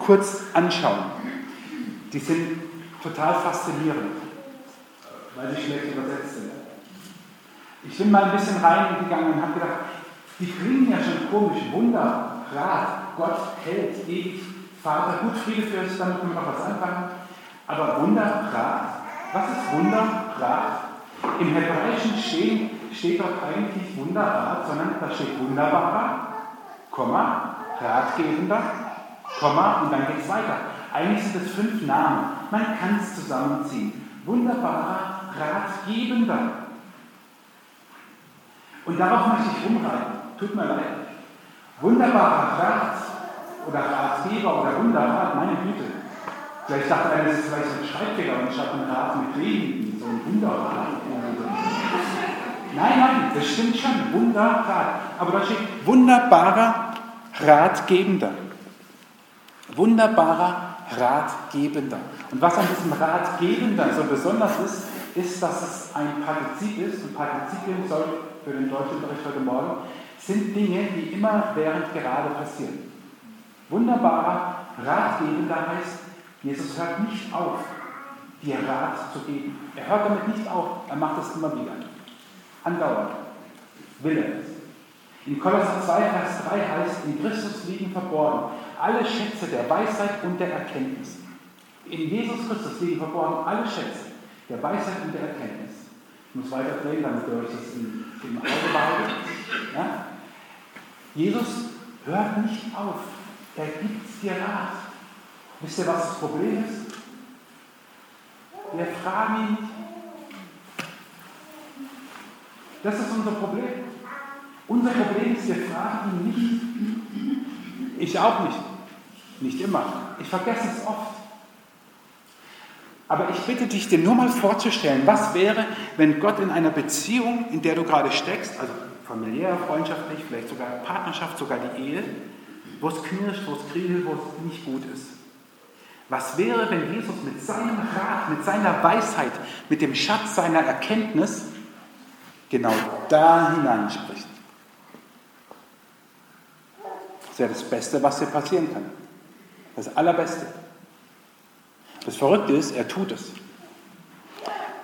kurz 0.00 0.42
anschauen. 0.52 0.98
Die 2.12 2.18
sind 2.18 2.60
total 3.02 3.34
faszinierend, 3.34 4.16
weil 5.36 5.54
sie 5.54 5.62
schlecht 5.62 5.92
übersetzt 5.92 6.34
sind. 6.34 6.50
Ich 7.88 7.98
bin 7.98 8.10
mal 8.10 8.24
ein 8.24 8.32
bisschen 8.32 8.56
reingegangen 8.62 9.34
und 9.34 9.42
habe 9.42 9.54
gedacht, 9.54 9.78
die 10.38 10.50
klingen 10.50 10.90
ja 10.90 10.98
schon 10.98 11.30
komisch. 11.30 11.62
Wunder, 11.72 12.44
Rat, 12.54 13.16
Gott 13.16 13.38
hält, 13.64 14.08
ewig, 14.08 14.42
Vater. 14.82 15.18
Gut, 15.22 15.36
viele 15.44 15.66
für 15.66 15.78
es, 15.78 15.98
damit 15.98 16.20
können 16.20 16.34
wir 16.34 16.40
noch 16.40 16.48
was 16.48 16.66
anfangen. 16.66 17.04
Aber 17.66 18.02
Wunder, 18.02 18.50
Rat, 18.52 18.88
was 19.32 19.44
ist 19.50 19.72
Wunder, 19.72 20.34
Rat? 20.38 20.84
Im 21.40 21.54
Hebräischen 21.54 22.16
steht, 22.18 22.70
steht 22.92 23.20
dort 23.20 23.42
eigentlich 23.42 23.96
Wunderrat, 23.96 24.66
sondern 24.66 24.94
da 25.00 25.10
steht 25.14 25.38
wunderbarer, 25.38 26.28
Komma, 26.90 27.56
Ratgebender, 27.80 28.62
Komma 29.40 29.82
und 29.82 29.92
dann 29.92 30.06
geht 30.06 30.20
es 30.20 30.28
weiter. 30.28 30.58
Eigentlich 30.92 31.24
sind 31.24 31.42
es 31.42 31.52
fünf 31.52 31.86
Namen. 31.86 32.24
Man 32.50 32.78
kann 32.78 33.00
es 33.00 33.16
zusammenziehen. 33.16 34.20
Wunderbarer, 34.24 35.22
Ratgebender. 35.38 36.38
Und 38.84 39.00
darauf 39.00 39.26
möchte 39.28 39.50
ich 39.56 39.66
rumreiten. 39.66 40.23
Tut 40.38 40.54
mir 40.54 40.64
leid. 40.64 41.06
Wunderbarer 41.80 42.58
Rat 42.58 42.96
oder 43.68 43.80
Ratgeber 43.80 44.62
oder 44.62 44.78
Wunderrat, 44.78 45.36
meine 45.36 45.56
Güte. 45.56 45.84
Vielleicht 46.66 46.90
dachte 46.90 47.10
einer, 47.10 47.24
das 47.24 47.38
ist 47.38 47.48
vielleicht 47.48 47.66
ein 47.66 47.86
Schreibfehler 47.86 48.40
und 48.40 48.52
statt 48.52 48.70
ein 48.74 48.90
Rat 48.90 49.16
mit 49.16 49.36
Regen, 49.36 49.96
so 50.00 50.06
ein 50.06 50.20
Wunderrat. 50.26 50.86
Nein, 52.74 52.98
nein, 52.98 53.30
das 53.34 53.46
stimmt 53.46 53.76
schon. 53.76 54.12
Wunderrat. 54.12 54.94
Aber 55.18 55.38
da 55.38 55.44
steht 55.44 55.58
wunderbarer 55.84 56.94
Ratgebender. 57.40 58.30
Wunderbarer 59.76 60.76
Ratgebender. 60.98 61.98
Und 62.30 62.42
was 62.42 62.58
an 62.58 62.66
diesem 62.68 62.92
Ratgebender 62.92 63.86
so 63.94 64.04
besonders 64.04 64.58
ist, 64.64 64.84
ist, 65.14 65.42
dass 65.42 65.62
es 65.62 65.94
ein 65.94 66.22
Partizip 66.24 66.78
ist. 66.88 67.04
Und 67.04 67.16
Partizipien 67.16 67.88
soll 67.88 68.04
für 68.44 68.50
den 68.50 68.68
Deutschunterricht 68.68 69.24
heute 69.24 69.40
Morgen 69.40 69.76
sind 70.26 70.54
Dinge, 70.56 70.88
die 70.96 71.12
immer 71.14 71.52
während 71.54 71.92
gerade 71.92 72.30
passieren. 72.34 72.90
Wunderbarer 73.68 74.66
Ratgebender 74.82 75.68
heißt, 75.68 75.98
Jesus 76.42 76.78
hört 76.78 77.00
nicht 77.08 77.32
auf, 77.32 77.60
dir 78.42 78.56
Rat 78.68 79.12
zu 79.12 79.20
geben. 79.20 79.70
Er 79.76 79.86
hört 79.86 80.06
damit 80.06 80.36
nicht 80.36 80.48
auf, 80.50 80.88
er 80.88 80.96
macht 80.96 81.22
es 81.22 81.36
immer 81.36 81.52
wieder. 81.52 81.72
Andauernd. 82.64 83.10
Will 84.00 84.18
er 84.18 84.40
es. 84.40 84.46
In 85.26 85.40
Kolosser 85.40 85.80
2, 85.84 86.00
Vers 86.02 86.44
3 86.48 86.58
heißt, 86.58 87.04
in 87.06 87.22
Christus 87.22 87.64
liegen 87.66 87.90
verborgen 87.92 88.50
alle 88.80 89.04
Schätze 89.04 89.46
der 89.46 89.68
Weisheit 89.70 90.22
und 90.22 90.38
der 90.38 90.52
Erkenntnis. 90.52 91.18
In 91.88 92.00
Jesus 92.10 92.48
Christus 92.48 92.80
liegen 92.80 92.98
verborgen 92.98 93.46
alle 93.46 93.66
Schätze 93.66 94.12
der 94.48 94.62
Weisheit 94.62 94.96
und 95.04 95.14
der 95.14 95.22
Erkenntnis. 95.28 95.70
Ich 96.28 96.34
muss 96.34 96.50
weiter 96.50 96.78
drehen, 96.82 97.02
damit 97.02 97.26
ihr 97.28 97.38
euch 97.38 97.46
das 97.46 97.74
im, 97.74 98.38
Auge 98.38 98.72
behaltet. 98.72 99.14
Ja? 99.74 100.13
Jesus 101.14 101.46
hört 102.06 102.38
nicht 102.38 102.62
auf. 102.76 103.00
Er 103.56 103.66
gibt 103.66 104.22
dir 104.22 104.32
Rat. 104.32 104.72
Wisst 105.60 105.78
ihr, 105.78 105.86
was 105.86 106.08
das 106.08 106.18
Problem 106.18 106.64
ist? 106.64 106.94
Wir 108.76 108.86
fragen 108.86 109.36
ihn 109.36 109.50
nicht. 109.52 109.72
Das 112.82 112.98
ist 112.98 113.10
unser 113.16 113.30
Problem. 113.30 113.64
Unser 114.66 114.90
Problem 114.90 115.36
ist, 115.36 115.46
wir 115.46 115.66
fragen 115.66 116.10
ihn 116.10 116.26
nicht. 117.96 118.08
Ich 118.10 118.18
auch 118.18 118.40
nicht. 118.40 118.58
Nicht 119.40 119.60
immer. 119.60 119.84
Ich 120.20 120.28
vergesse 120.28 120.68
es 120.76 120.86
oft. 120.86 121.14
Aber 123.06 123.28
ich 123.30 123.38
bitte 123.40 123.66
dich, 123.66 123.88
dir 123.88 123.98
nur 123.98 124.14
mal 124.14 124.28
vorzustellen, 124.28 125.02
was 125.04 125.34
wäre, 125.34 125.66
wenn 125.96 126.18
Gott 126.18 126.40
in 126.40 126.50
einer 126.50 126.70
Beziehung, 126.70 127.46
in 127.50 127.62
der 127.62 127.74
du 127.74 127.84
gerade 127.84 128.10
steckst, 128.10 128.58
also 128.58 128.72
familiär, 129.06 129.56
freundschaftlich, 129.66 130.20
vielleicht 130.26 130.48
sogar 130.48 130.68
Partnerschaft, 130.84 131.38
sogar 131.38 131.58
die 131.58 131.82
Ehe, 131.82 132.04
wo 132.80 132.88
es 132.88 133.02
knirscht, 133.02 133.42
wo 133.46 133.54
es 133.54 133.72
kriegelt, 133.72 134.06
wo 134.06 134.12
es 134.12 134.44
nicht 134.44 134.64
gut 134.64 134.82
ist. 134.92 135.06
Was 136.08 136.36
wäre, 136.36 136.70
wenn 136.70 136.92
Jesus 136.92 137.14
mit 137.24 137.42
seinem 137.42 137.78
Rat, 137.78 138.28
mit 138.28 138.44
seiner 138.44 138.82
Weisheit, 138.82 139.32
mit 139.68 139.80
dem 139.80 139.94
Schatz 139.94 140.34
seiner 140.34 140.60
Erkenntnis 140.60 141.46
genau 142.50 142.74
da 143.08 143.52
hineinspricht? 143.54 144.26
Das 147.28 147.38
wäre 147.38 147.48
das 147.50 147.62
Beste, 147.62 148.02
was 148.02 148.18
dir 148.18 148.26
passieren 148.26 148.72
kann. 148.72 148.84
Das 149.76 149.96
Allerbeste. 149.96 150.46
Das 152.04 152.16
Verrückte 152.16 152.52
ist, 152.52 152.76
er 152.76 152.86
tut 152.86 153.12
es. 153.12 153.32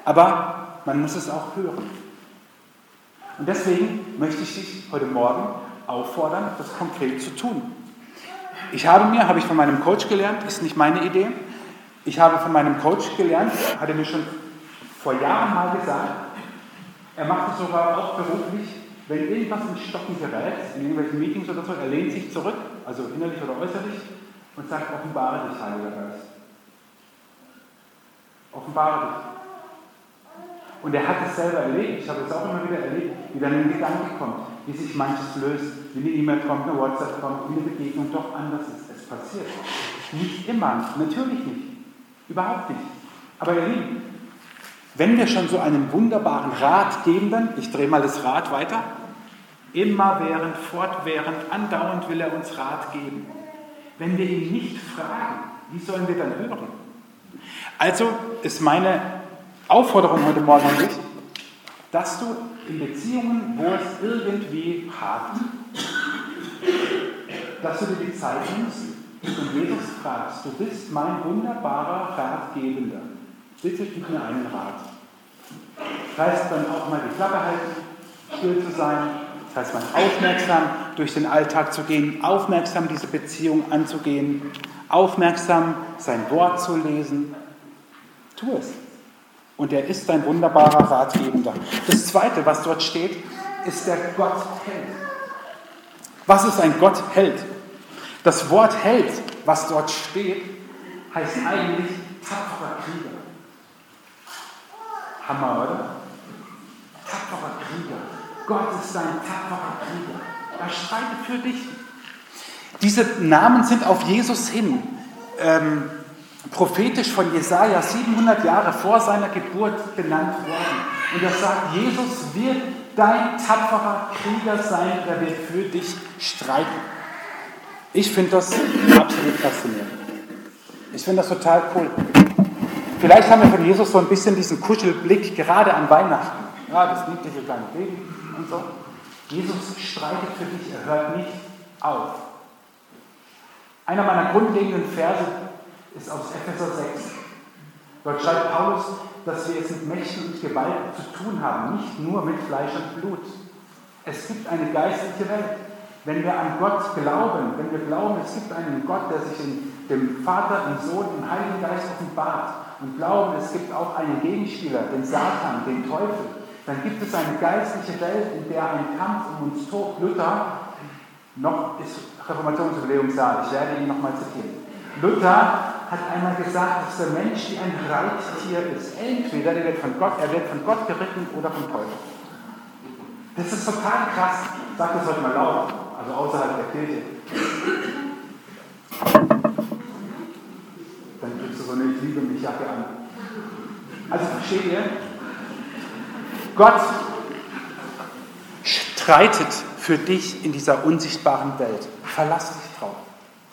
Aber 0.04 0.80
man 0.84 1.02
muss 1.02 1.14
es 1.14 1.28
auch 1.28 1.54
hören. 1.54 1.99
Und 3.40 3.46
deswegen 3.46 4.18
möchte 4.18 4.42
ich 4.42 4.54
dich 4.54 4.82
heute 4.92 5.06
Morgen 5.06 5.54
auffordern, 5.86 6.50
das 6.58 6.76
konkret 6.76 7.22
zu 7.22 7.34
tun. 7.34 7.74
Ich 8.70 8.86
habe 8.86 9.06
mir, 9.06 9.26
habe 9.26 9.38
ich 9.38 9.46
von 9.46 9.56
meinem 9.56 9.80
Coach 9.80 10.08
gelernt, 10.10 10.44
ist 10.46 10.62
nicht 10.62 10.76
meine 10.76 11.02
Idee, 11.06 11.28
ich 12.04 12.20
habe 12.20 12.38
von 12.38 12.52
meinem 12.52 12.78
Coach 12.82 13.16
gelernt, 13.16 13.50
hat 13.80 13.88
er 13.88 13.94
mir 13.94 14.04
schon 14.04 14.24
vor 15.02 15.14
Jahren 15.18 15.54
mal 15.54 15.70
gesagt, 15.70 16.36
er 17.16 17.24
macht 17.24 17.52
es 17.52 17.66
sogar 17.66 17.96
auch 17.96 18.16
beruflich, 18.16 18.68
wenn 19.08 19.30
irgendwas 19.30 19.60
in 19.70 19.88
Stocken 19.88 20.18
gerät, 20.20 20.76
in 20.76 20.82
irgendwelchen 20.82 21.18
Meetings 21.18 21.48
oder 21.48 21.64
so, 21.64 21.72
er 21.72 21.88
lehnt 21.88 22.12
sich 22.12 22.30
zurück, 22.30 22.56
also 22.84 23.04
innerlich 23.14 23.42
oder 23.42 23.58
äußerlich, 23.58 24.00
und 24.54 24.68
sagt, 24.68 24.92
offenbare 24.92 25.48
dich, 25.48 25.58
Heiliger 25.58 25.90
Geist. 25.92 26.26
Offenbare 28.52 29.06
dich. 29.06 29.29
Und 30.82 30.94
er 30.94 31.06
hat 31.06 31.16
es 31.28 31.36
selber 31.36 31.58
erlebt, 31.58 32.02
ich 32.02 32.08
habe 32.08 32.20
es 32.26 32.32
auch 32.32 32.44
immer 32.44 32.64
wieder 32.68 32.82
erlebt, 32.82 33.14
wie 33.34 33.40
dann 33.40 33.52
ein 33.52 33.72
Gedanke 33.72 34.16
kommt, 34.18 34.46
wie 34.66 34.76
sich 34.76 34.94
manches 34.94 35.36
löst, 35.36 35.94
wie 35.94 36.00
eine 36.00 36.10
E-Mail 36.10 36.40
kommt, 36.40 36.68
eine 36.68 36.78
WhatsApp 36.78 37.20
kommt, 37.20 37.50
wie 37.50 37.60
eine 37.60 37.70
Begegnung 37.70 38.10
doch 38.12 38.34
anders 38.34 38.62
ist. 38.62 38.96
Es 38.96 39.06
passiert. 39.06 39.46
Nicht 40.12 40.48
immer, 40.48 40.90
natürlich 40.96 41.44
nicht. 41.44 41.68
Überhaupt 42.28 42.70
nicht. 42.70 42.80
Aber 43.38 43.54
ihr 43.54 43.66
Lieben, 43.66 44.02
wenn 44.94 45.18
wir 45.18 45.26
schon 45.26 45.48
so 45.48 45.58
einen 45.58 45.92
wunderbaren 45.92 46.52
Ratgebenden, 46.52 47.50
ich 47.58 47.70
drehe 47.70 47.88
mal 47.88 48.02
das 48.02 48.24
Rad 48.24 48.50
weiter, 48.50 48.82
immerwährend, 49.72 50.56
fortwährend, 50.56 51.36
andauernd 51.50 52.08
will 52.08 52.20
er 52.20 52.34
uns 52.34 52.56
Rat 52.58 52.92
geben. 52.92 53.26
Wenn 53.98 54.16
wir 54.16 54.28
ihn 54.28 54.52
nicht 54.52 54.78
fragen, 54.78 55.44
wie 55.72 55.78
sollen 55.78 56.08
wir 56.08 56.16
dann 56.16 56.34
hören? 56.38 56.68
Also 57.78 58.08
ist 58.42 58.60
meine 58.60 59.19
Aufforderung 59.70 60.26
heute 60.26 60.40
Morgen 60.40 60.66
an 60.66 60.78
dich, 60.78 60.96
dass 61.92 62.18
du 62.18 62.26
in 62.68 62.80
Beziehungen, 62.80 63.54
wo 63.56 63.66
es 63.66 64.02
irgendwie 64.02 64.90
hakt, 65.00 65.36
dass 67.62 67.78
du 67.78 67.86
dir 67.86 68.06
die 68.06 68.18
Zeit 68.18 68.38
nimmst 68.58 68.78
und 69.22 69.54
Jesus 69.54 69.84
fragst, 70.02 70.44
du 70.44 70.50
bist 70.64 70.90
mein 70.90 71.22
wunderbarer 71.24 72.18
Ratgebender. 72.18 73.00
Bitte 73.62 73.84
gib 73.84 74.10
mir 74.10 74.20
einen 74.20 74.46
Rat. 74.52 74.80
Das 76.16 76.26
heißt 76.26 76.50
dann 76.50 76.66
auch 76.68 76.90
mal 76.90 77.02
die 77.08 77.14
Klappe 77.14 77.38
halten, 77.38 78.38
still 78.38 78.64
zu 78.64 78.76
sein. 78.76 79.08
Das 79.54 79.66
heißt, 79.66 79.74
mal 79.74 80.02
aufmerksam 80.02 80.62
durch 80.96 81.14
den 81.14 81.26
Alltag 81.26 81.72
zu 81.72 81.84
gehen, 81.84 82.24
aufmerksam 82.24 82.88
diese 82.88 83.06
Beziehung 83.06 83.70
anzugehen, 83.70 84.50
aufmerksam 84.88 85.76
sein 85.98 86.28
Wort 86.28 86.60
zu 86.60 86.76
lesen. 86.76 87.36
Tu 88.34 88.56
es 88.56 88.72
und 89.60 89.74
er 89.74 89.86
ist 89.86 90.08
ein 90.08 90.24
wunderbarer 90.24 90.90
Ratgebender. 90.90 91.52
Das 91.86 92.06
Zweite, 92.06 92.46
was 92.46 92.62
dort 92.62 92.82
steht, 92.82 93.22
ist 93.66 93.86
der 93.86 93.98
Gott-Held. 94.16 94.86
Was 96.26 96.46
ist 96.46 96.58
ein 96.62 96.80
Gott-Held? 96.80 97.44
Das 98.24 98.48
Wort 98.48 98.74
Held, 98.82 99.12
was 99.44 99.68
dort 99.68 99.90
steht, 99.90 100.44
heißt 101.14 101.36
eigentlich 101.46 101.90
tapferer 102.26 102.78
Krieger. 102.82 103.18
Hammer, 105.28 105.52
oder? 105.58 105.90
Tapferer 107.06 107.52
Krieger. 107.68 108.00
Gott 108.46 108.82
ist 108.82 108.96
ein 108.96 109.20
tapferer 109.20 109.76
Krieger. 109.84 110.20
Er 110.58 110.70
streitet 110.70 111.26
für 111.26 111.38
dich. 111.38 111.66
Diese 112.80 113.04
Namen 113.22 113.64
sind 113.64 113.86
auf 113.86 114.04
Jesus 114.04 114.48
hin 114.48 114.82
ähm, 115.38 115.90
prophetisch 116.50 117.12
von 117.12 117.32
Jesaja 117.34 117.82
700 117.82 118.44
Jahre 118.44 118.72
vor 118.72 119.00
seiner 119.00 119.28
Geburt 119.28 119.96
benannt 119.96 120.38
worden. 120.46 120.80
Und 121.14 121.22
er 121.22 121.32
sagt, 121.32 121.74
Jesus 121.74 122.34
wird 122.34 122.62
dein 122.96 123.36
tapferer 123.36 124.10
Krieger 124.22 124.62
sein, 124.62 124.92
der 125.06 125.20
wird 125.20 125.38
für 125.50 125.62
dich 125.62 125.96
streiten. 126.18 126.68
Ich 127.92 128.10
finde 128.12 128.30
das 128.30 128.52
absolut 128.52 129.34
faszinierend. 129.40 129.90
Ich 130.92 131.02
finde 131.02 131.22
das 131.22 131.28
total 131.28 131.62
cool. 131.74 131.90
Vielleicht 133.00 133.30
haben 133.30 133.42
wir 133.42 133.50
von 133.50 133.64
Jesus 133.64 133.90
so 133.90 133.98
ein 133.98 134.06
bisschen 134.06 134.36
diesen 134.36 134.60
Kuschelblick 134.60 135.34
gerade 135.34 135.72
an 135.72 135.88
Weihnachten. 135.88 136.44
Ja, 136.72 136.86
das 136.86 137.08
niedliche 137.08 137.40
kleine 137.40 137.64
Baby 137.72 137.98
und 138.36 138.48
so. 138.48 138.62
Jesus 139.28 139.56
streitet 139.78 140.28
für 140.38 140.44
dich, 140.44 140.72
er 140.72 140.84
hört 140.84 141.16
nicht 141.16 141.28
auf. 141.80 142.14
Einer 143.86 144.02
meiner 144.02 144.32
grundlegenden 144.32 144.84
Verse 144.92 145.24
ist 145.96 146.10
aus 146.10 146.32
Epheser 146.34 146.72
6. 146.74 146.86
Dort 148.04 148.22
schreibt 148.22 148.52
Paulus, 148.52 148.84
dass 149.26 149.48
wir 149.48 149.60
es 149.60 149.70
mit 149.70 149.88
Mächten 149.88 150.32
und 150.32 150.40
Gewalten 150.40 150.94
zu 150.96 151.22
tun 151.22 151.42
haben, 151.42 151.76
nicht 151.76 152.00
nur 152.00 152.24
mit 152.24 152.40
Fleisch 152.48 152.72
und 152.74 153.00
Blut. 153.00 153.24
Es 154.04 154.28
gibt 154.28 154.48
eine 154.48 154.72
geistliche 154.72 155.28
Welt. 155.28 155.56
Wenn 156.06 156.22
wir 156.22 156.32
an 156.32 156.56
Gott 156.58 156.94
glauben, 156.94 157.52
wenn 157.58 157.70
wir 157.70 157.86
glauben, 157.86 158.20
es 158.24 158.32
gibt 158.34 158.50
einen 158.52 158.84
Gott, 158.86 159.10
der 159.10 159.20
sich 159.20 159.38
in 159.44 159.72
dem 159.90 160.24
Vater, 160.24 160.62
im 160.68 160.88
Sohn, 160.88 161.06
im 161.18 161.30
Heiligen 161.30 161.60
Geist 161.60 161.84
offenbart 161.92 162.54
und 162.80 162.96
glauben, 162.96 163.34
es 163.38 163.52
gibt 163.52 163.72
auch 163.74 163.96
einen 163.96 164.22
Gegenspieler, 164.22 164.84
den 164.94 165.04
Satan, 165.04 165.64
den 165.66 165.86
Teufel, 165.86 166.40
dann 166.64 166.82
gibt 166.82 167.02
es 167.02 167.14
eine 167.14 167.36
geistliche 167.38 168.00
Welt, 168.00 168.28
in 168.34 168.48
der 168.50 168.62
ein 168.62 168.98
Kampf 168.98 169.24
um 169.36 169.50
uns 169.50 169.68
tobt. 169.68 170.00
Luther, 170.00 170.46
noch 171.36 171.78
ist 171.80 171.98
Reformationsüberlegungssaal, 172.26 173.44
ich 173.44 173.52
werde 173.52 173.82
ihn 173.82 173.88
nochmal 173.88 174.12
zitieren. 174.16 174.60
Luther 175.02 175.69
hat 175.90 175.98
einmal 176.14 176.36
gesagt, 176.36 176.86
dass 176.86 176.98
der 176.98 177.08
Mensch 177.08 177.50
wie 177.50 177.58
ein 177.58 177.74
Reittier 177.90 178.76
ist. 178.76 178.94
Entweder 179.00 179.52
er 179.52 179.64
wird 179.64 179.78
von 179.78 179.98
Gott, 179.98 180.12
er 180.20 180.32
wird 180.32 180.48
von 180.48 180.64
Gott 180.64 180.86
geritten 180.86 181.26
oder 181.36 181.50
vom 181.50 181.64
Teufel. 181.64 181.98
Das 183.36 183.52
ist 183.52 183.64
total 183.64 184.06
krass. 184.14 184.36
Sag 184.78 184.94
das 184.94 185.06
heute 185.08 185.20
mal 185.20 185.34
laut, 185.34 185.74
also 185.98 186.12
außerhalb 186.14 186.56
der 186.56 186.80
Kirche. 186.80 187.02
Dann 191.20 191.40
kriegst 191.40 191.60
du 191.60 191.64
so 191.64 191.72
eine 191.72 191.84
Ich 191.92 192.02
liebe 192.02 192.20
mich 192.20 192.40
Jacke 192.40 192.68
an. 192.68 192.84
Also 194.10 194.24
versteht 194.26 194.72
ihr? 194.72 194.84
Gott 196.54 196.80
streitet 198.62 199.52
für 199.78 199.98
dich 199.98 200.44
in 200.44 200.52
dieser 200.52 200.84
unsichtbaren 200.84 201.58
Welt. 201.58 201.88
Verlass 202.04 202.52
dich. 202.52 202.69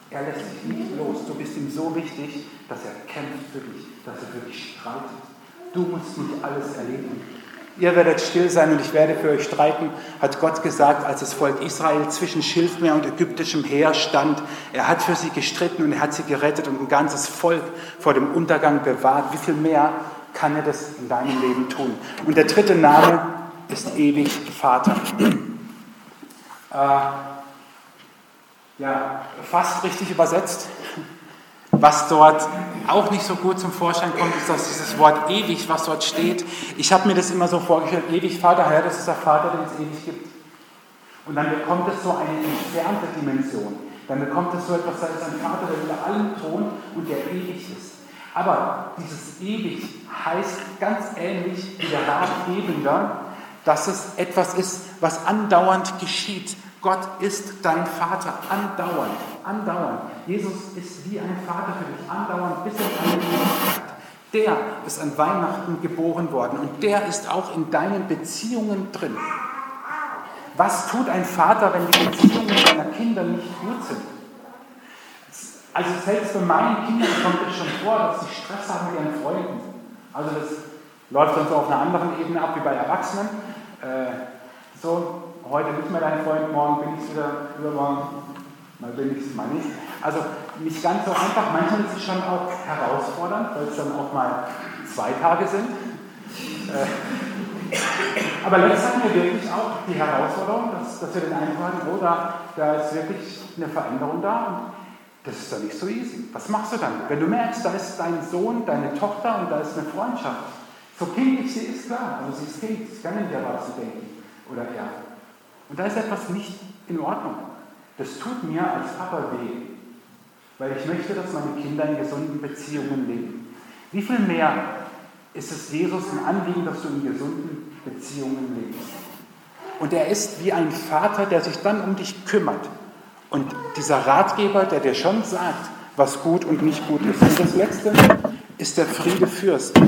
Er 0.10 0.22
lässt 0.22 0.40
dich 0.40 0.78
nicht 0.78 0.98
los. 0.98 1.18
Du 1.28 1.34
bist 1.36 1.58
ihm 1.58 1.70
so 1.70 1.94
wichtig, 1.96 2.46
dass 2.70 2.80
er 2.86 2.92
kämpft 3.12 3.52
für 3.52 3.60
dich, 3.60 3.86
dass 4.06 4.16
er 4.16 4.28
für 4.28 4.48
dich 4.48 4.76
streitet. 4.76 5.10
Du 5.74 5.82
musst 5.82 6.18
nicht 6.18 6.44
alles 6.44 6.76
erledigen. 6.78 7.22
Ihr 7.80 7.96
werdet 7.96 8.20
still 8.20 8.50
sein 8.50 8.72
und 8.72 8.82
ich 8.82 8.92
werde 8.94 9.14
für 9.14 9.30
euch 9.30 9.44
streiten, 9.44 9.92
hat 10.20 10.40
Gott 10.40 10.64
gesagt, 10.64 11.06
als 11.06 11.20
das 11.20 11.34
Volk 11.34 11.62
Israel 11.62 12.10
zwischen 12.10 12.42
Schilfmeer 12.42 12.96
und 12.96 13.06
ägyptischem 13.06 13.64
Heer 13.64 13.94
stand. 13.94 14.42
Er 14.74 14.88
hat 14.88 15.04
für 15.04 15.14
sie 15.14 15.30
gestritten 15.30 15.84
und 15.84 15.94
er 15.94 16.00
hat 16.00 16.14
sie 16.14 16.24
gerettet 16.24 16.68
und 16.68 16.82
ein 16.82 16.88
ganzes 16.88 17.28
Volk 17.28 17.62
vor 18.00 18.16
dem 18.16 18.32
Untergang 18.32 18.82
bewahrt. 18.82 19.32
Wie 19.32 19.38
viel 19.38 19.54
mehr 19.54 19.94
kann 20.34 20.56
er 20.56 20.64
das 20.64 20.94
in 21.00 21.08
deinem 21.08 21.40
Leben 21.40 21.70
tun? 21.70 21.94
Und 22.26 22.36
der 22.36 22.46
dritte 22.46 22.74
Name 22.74 23.28
ist 23.70 23.96
ewig 23.96 24.32
Vater. 24.32 24.96
Äh, 26.70 27.37
ja, 28.78 29.22
fast 29.50 29.84
richtig 29.84 30.12
übersetzt. 30.12 30.68
Was 31.72 32.08
dort 32.08 32.48
auch 32.88 33.12
nicht 33.12 33.24
so 33.24 33.36
gut 33.36 33.60
zum 33.60 33.72
Vorschein 33.72 34.12
kommt, 34.18 34.36
ist 34.36 34.50
dass 34.50 34.68
dieses 34.68 34.98
Wort 34.98 35.30
ewig, 35.30 35.68
was 35.70 35.86
dort 35.86 36.04
steht. 36.04 36.46
Ich 36.78 36.92
habe 36.92 37.08
mir 37.08 37.14
das 37.14 37.30
immer 37.30 37.48
so 37.48 37.60
vorgestellt, 37.60 38.06
ewig 38.12 38.40
Vater, 38.40 38.72
ja, 38.72 38.82
das 38.82 39.00
ist 39.00 39.08
der 39.08 39.16
Vater, 39.16 39.52
den 39.52 39.66
es 39.66 39.74
ewig 39.74 40.06
gibt. 40.06 40.28
Und 41.26 41.36
dann 41.36 41.50
bekommt 41.50 41.88
es 41.90 42.02
so 42.04 42.12
eine 42.12 42.38
entfernte 42.38 43.08
Dimension. 43.20 43.76
Dann 44.08 44.22
bekommt 44.22 44.54
es 44.54 44.66
so 44.66 44.76
etwas, 44.76 45.02
da 45.02 45.08
ist 45.08 45.24
ein 45.24 45.40
Vater, 45.42 45.68
der 45.68 45.84
über 45.84 46.06
allem 46.06 46.36
thront 46.40 46.72
und 46.96 47.10
der 47.10 47.18
ewig 47.30 47.70
ist. 47.78 47.96
Aber 48.34 48.92
dieses 48.98 49.42
ewig 49.42 49.84
heißt 50.26 50.80
ganz 50.80 51.06
ähnlich 51.18 51.78
wie 51.80 51.88
der 51.88 52.08
Ratgebender, 52.08 53.20
dass 53.66 53.88
es 53.88 54.14
etwas 54.16 54.54
ist, 54.54 54.82
was 55.02 55.26
andauernd 55.26 56.00
geschieht, 56.00 56.56
Gott 56.88 57.06
ist 57.20 57.56
dein 57.64 57.86
Vater, 57.86 58.36
andauernd, 58.50 59.12
andauernd. 59.44 60.00
Jesus 60.26 60.54
ist 60.74 61.12
wie 61.12 61.20
ein 61.20 61.38
Vater 61.46 61.74
für 61.78 61.84
dich, 61.84 62.10
andauernd 62.10 62.64
bis 62.64 62.76
in 62.76 62.86
alle 63.04 63.18
Ewigkeit. 63.18 63.84
Der 64.32 64.58
ist 64.86 65.02
an 65.02 65.18
Weihnachten 65.18 65.82
geboren 65.82 66.32
worden 66.32 66.60
und 66.60 66.82
der 66.82 67.06
ist 67.08 67.30
auch 67.30 67.54
in 67.54 67.70
deinen 67.72 68.08
Beziehungen 68.08 68.90
drin. 68.94 69.18
Was 70.56 70.88
tut 70.90 71.10
ein 71.10 71.26
Vater, 71.26 71.74
wenn 71.74 71.88
die 71.88 72.06
Beziehungen 72.06 72.56
seiner 72.66 72.86
Kinder 72.86 73.24
nicht 73.24 73.60
gut 73.60 73.84
sind? 73.86 74.02
Also 75.74 75.90
selbst 76.06 76.36
bei 76.36 76.40
meinen 76.40 76.86
Kindern 76.86 77.10
kommt 77.22 77.40
es 77.50 77.58
schon 77.58 77.68
vor, 77.84 77.98
dass 78.00 78.22
sie 78.22 78.34
Stress 78.34 78.74
haben 78.74 78.94
mit 78.94 79.02
ihren 79.02 79.22
Freunden. 79.22 79.60
Also 80.14 80.30
das 80.30 80.50
läuft 81.10 81.36
dann 81.36 81.50
so 81.50 81.56
auf 81.56 81.68
einer 81.68 81.82
anderen 81.82 82.18
Ebene 82.22 82.42
ab 82.42 82.56
wie 82.56 82.62
bei 82.62 82.72
Erwachsenen. 82.72 83.28
Äh, 83.82 84.38
so, 84.82 85.27
heute 85.50 85.72
nicht 85.74 85.92
mehr 85.92 86.02
dein 86.02 86.24
Freund, 86.24 86.52
morgen 86.52 86.82
bin 86.82 86.90
ich 86.98 87.12
wieder, 87.12 87.50
übermorgen, 87.60 88.08
mal 88.80 88.92
bin 88.92 89.18
ich 89.18 89.28
es, 89.28 89.36
mal 89.36 89.48
nicht. 89.48 89.68
Also 90.02 90.20
nicht 90.60 90.84
ganz 90.84 91.06
so 91.06 91.12
einfach, 91.12 91.52
manchmal 91.54 91.82
ist 91.82 91.98
es 91.98 92.04
schon 92.04 92.18
auch 92.18 92.50
herausfordernd, 92.66 93.50
weil 93.56 93.68
es 93.68 93.78
dann 93.78 93.92
auch 93.94 94.14
mal 94.14 94.46
zwei 94.94 95.12
Tage 95.22 95.48
sind. 95.48 95.70
Äh, 96.70 97.76
aber 98.46 98.58
letztens 98.60 98.86
hatten 98.88 99.02
wir 99.04 99.24
wirklich 99.24 99.52
auch 99.52 99.84
die 99.88 99.94
Herausforderung, 99.94 100.72
dass, 100.72 101.00
dass 101.00 101.14
wir 101.14 101.22
den 101.22 101.34
einen 101.34 101.58
fragen, 101.58 101.82
oh, 101.92 101.98
da, 102.00 102.34
da 102.56 102.76
ist 102.76 102.94
wirklich 102.94 103.42
eine 103.58 103.68
Veränderung 103.68 104.22
da 104.22 104.46
und 104.48 104.58
das 105.24 105.36
ist 105.36 105.52
doch 105.52 105.60
nicht 105.60 105.78
so 105.78 105.88
easy. 105.88 106.30
Was 106.32 106.48
machst 106.48 106.74
du 106.74 106.78
dann? 106.78 106.94
Wenn 107.10 107.20
du 107.20 107.28
merkst, 107.28 107.66
da 107.66 107.72
ist 107.72 107.98
dein 107.98 108.24
Sohn, 108.32 108.66
deine 108.66 108.98
Tochter 108.98 109.40
und 109.40 109.52
da 109.52 109.60
ist 109.60 109.78
eine 109.78 109.88
Freundschaft. 109.88 110.56
So 110.98 111.06
kindlich 111.08 111.54
sie 111.54 111.66
ist, 111.66 111.88
klar, 111.88 112.22
also 112.26 112.40
sie 112.40 112.46
ist 112.46 112.60
Kind, 112.60 112.90
sie 112.90 113.02
kann 113.02 113.22
nicht 113.22 113.34
erwachsen 113.34 113.74
denken. 113.78 114.24
Oder 114.52 114.64
ja, 114.64 114.88
und 115.70 115.80
da 115.80 115.86
ist 115.86 115.98
etwas 115.98 116.30
nicht 116.30 116.54
in 116.88 117.00
Ordnung. 117.00 117.36
Das 117.98 118.20
tut 118.20 118.44
mir 118.44 118.62
als 118.62 118.94
Papa 118.94 119.32
weh, 119.34 119.68
weil 120.60 120.78
ich 120.78 120.86
möchte, 120.86 121.14
dass 121.14 121.34
meine 121.34 121.62
Kinder 121.62 121.86
in 121.86 121.98
gesunden 121.98 122.42
Beziehungen 122.42 123.08
leben. 123.08 123.56
Wie 123.92 124.02
viel 124.02 124.20
mehr 124.20 124.54
ist 125.34 125.52
es 125.52 125.72
Jesus 125.72 126.04
ein 126.12 126.26
Anliegen, 126.26 126.66
dass 126.66 126.82
du 126.82 126.90
in 126.90 127.12
gesunden 127.12 127.80
Beziehungen 127.86 128.56
lebst? 128.56 128.90
Und 129.80 129.94
er 129.94 130.08
ist 130.08 130.44
wie 130.44 130.54
ein 130.54 130.72
Vater, 130.72 131.26
der 131.26 131.42
sich 131.42 131.58
dann 131.58 131.82
um 131.82 131.96
dich 131.96 132.26
kümmert. 132.26 132.68
Und 133.30 133.46
dieser 133.76 133.98
Ratgeber, 133.98 134.66
der 134.66 134.80
dir 134.80 134.96
schon 134.96 135.24
sagt, 135.24 135.70
was 135.96 136.22
gut 136.22 136.46
und 136.46 136.62
nicht 136.62 136.88
gut 136.88 137.02
ist. 137.02 137.22
Und 137.22 137.40
das 137.40 137.56
Letzte 137.56 137.94
ist 138.58 138.78
der 138.78 138.86
Friede 138.86 139.28
Fürst. 139.28 139.80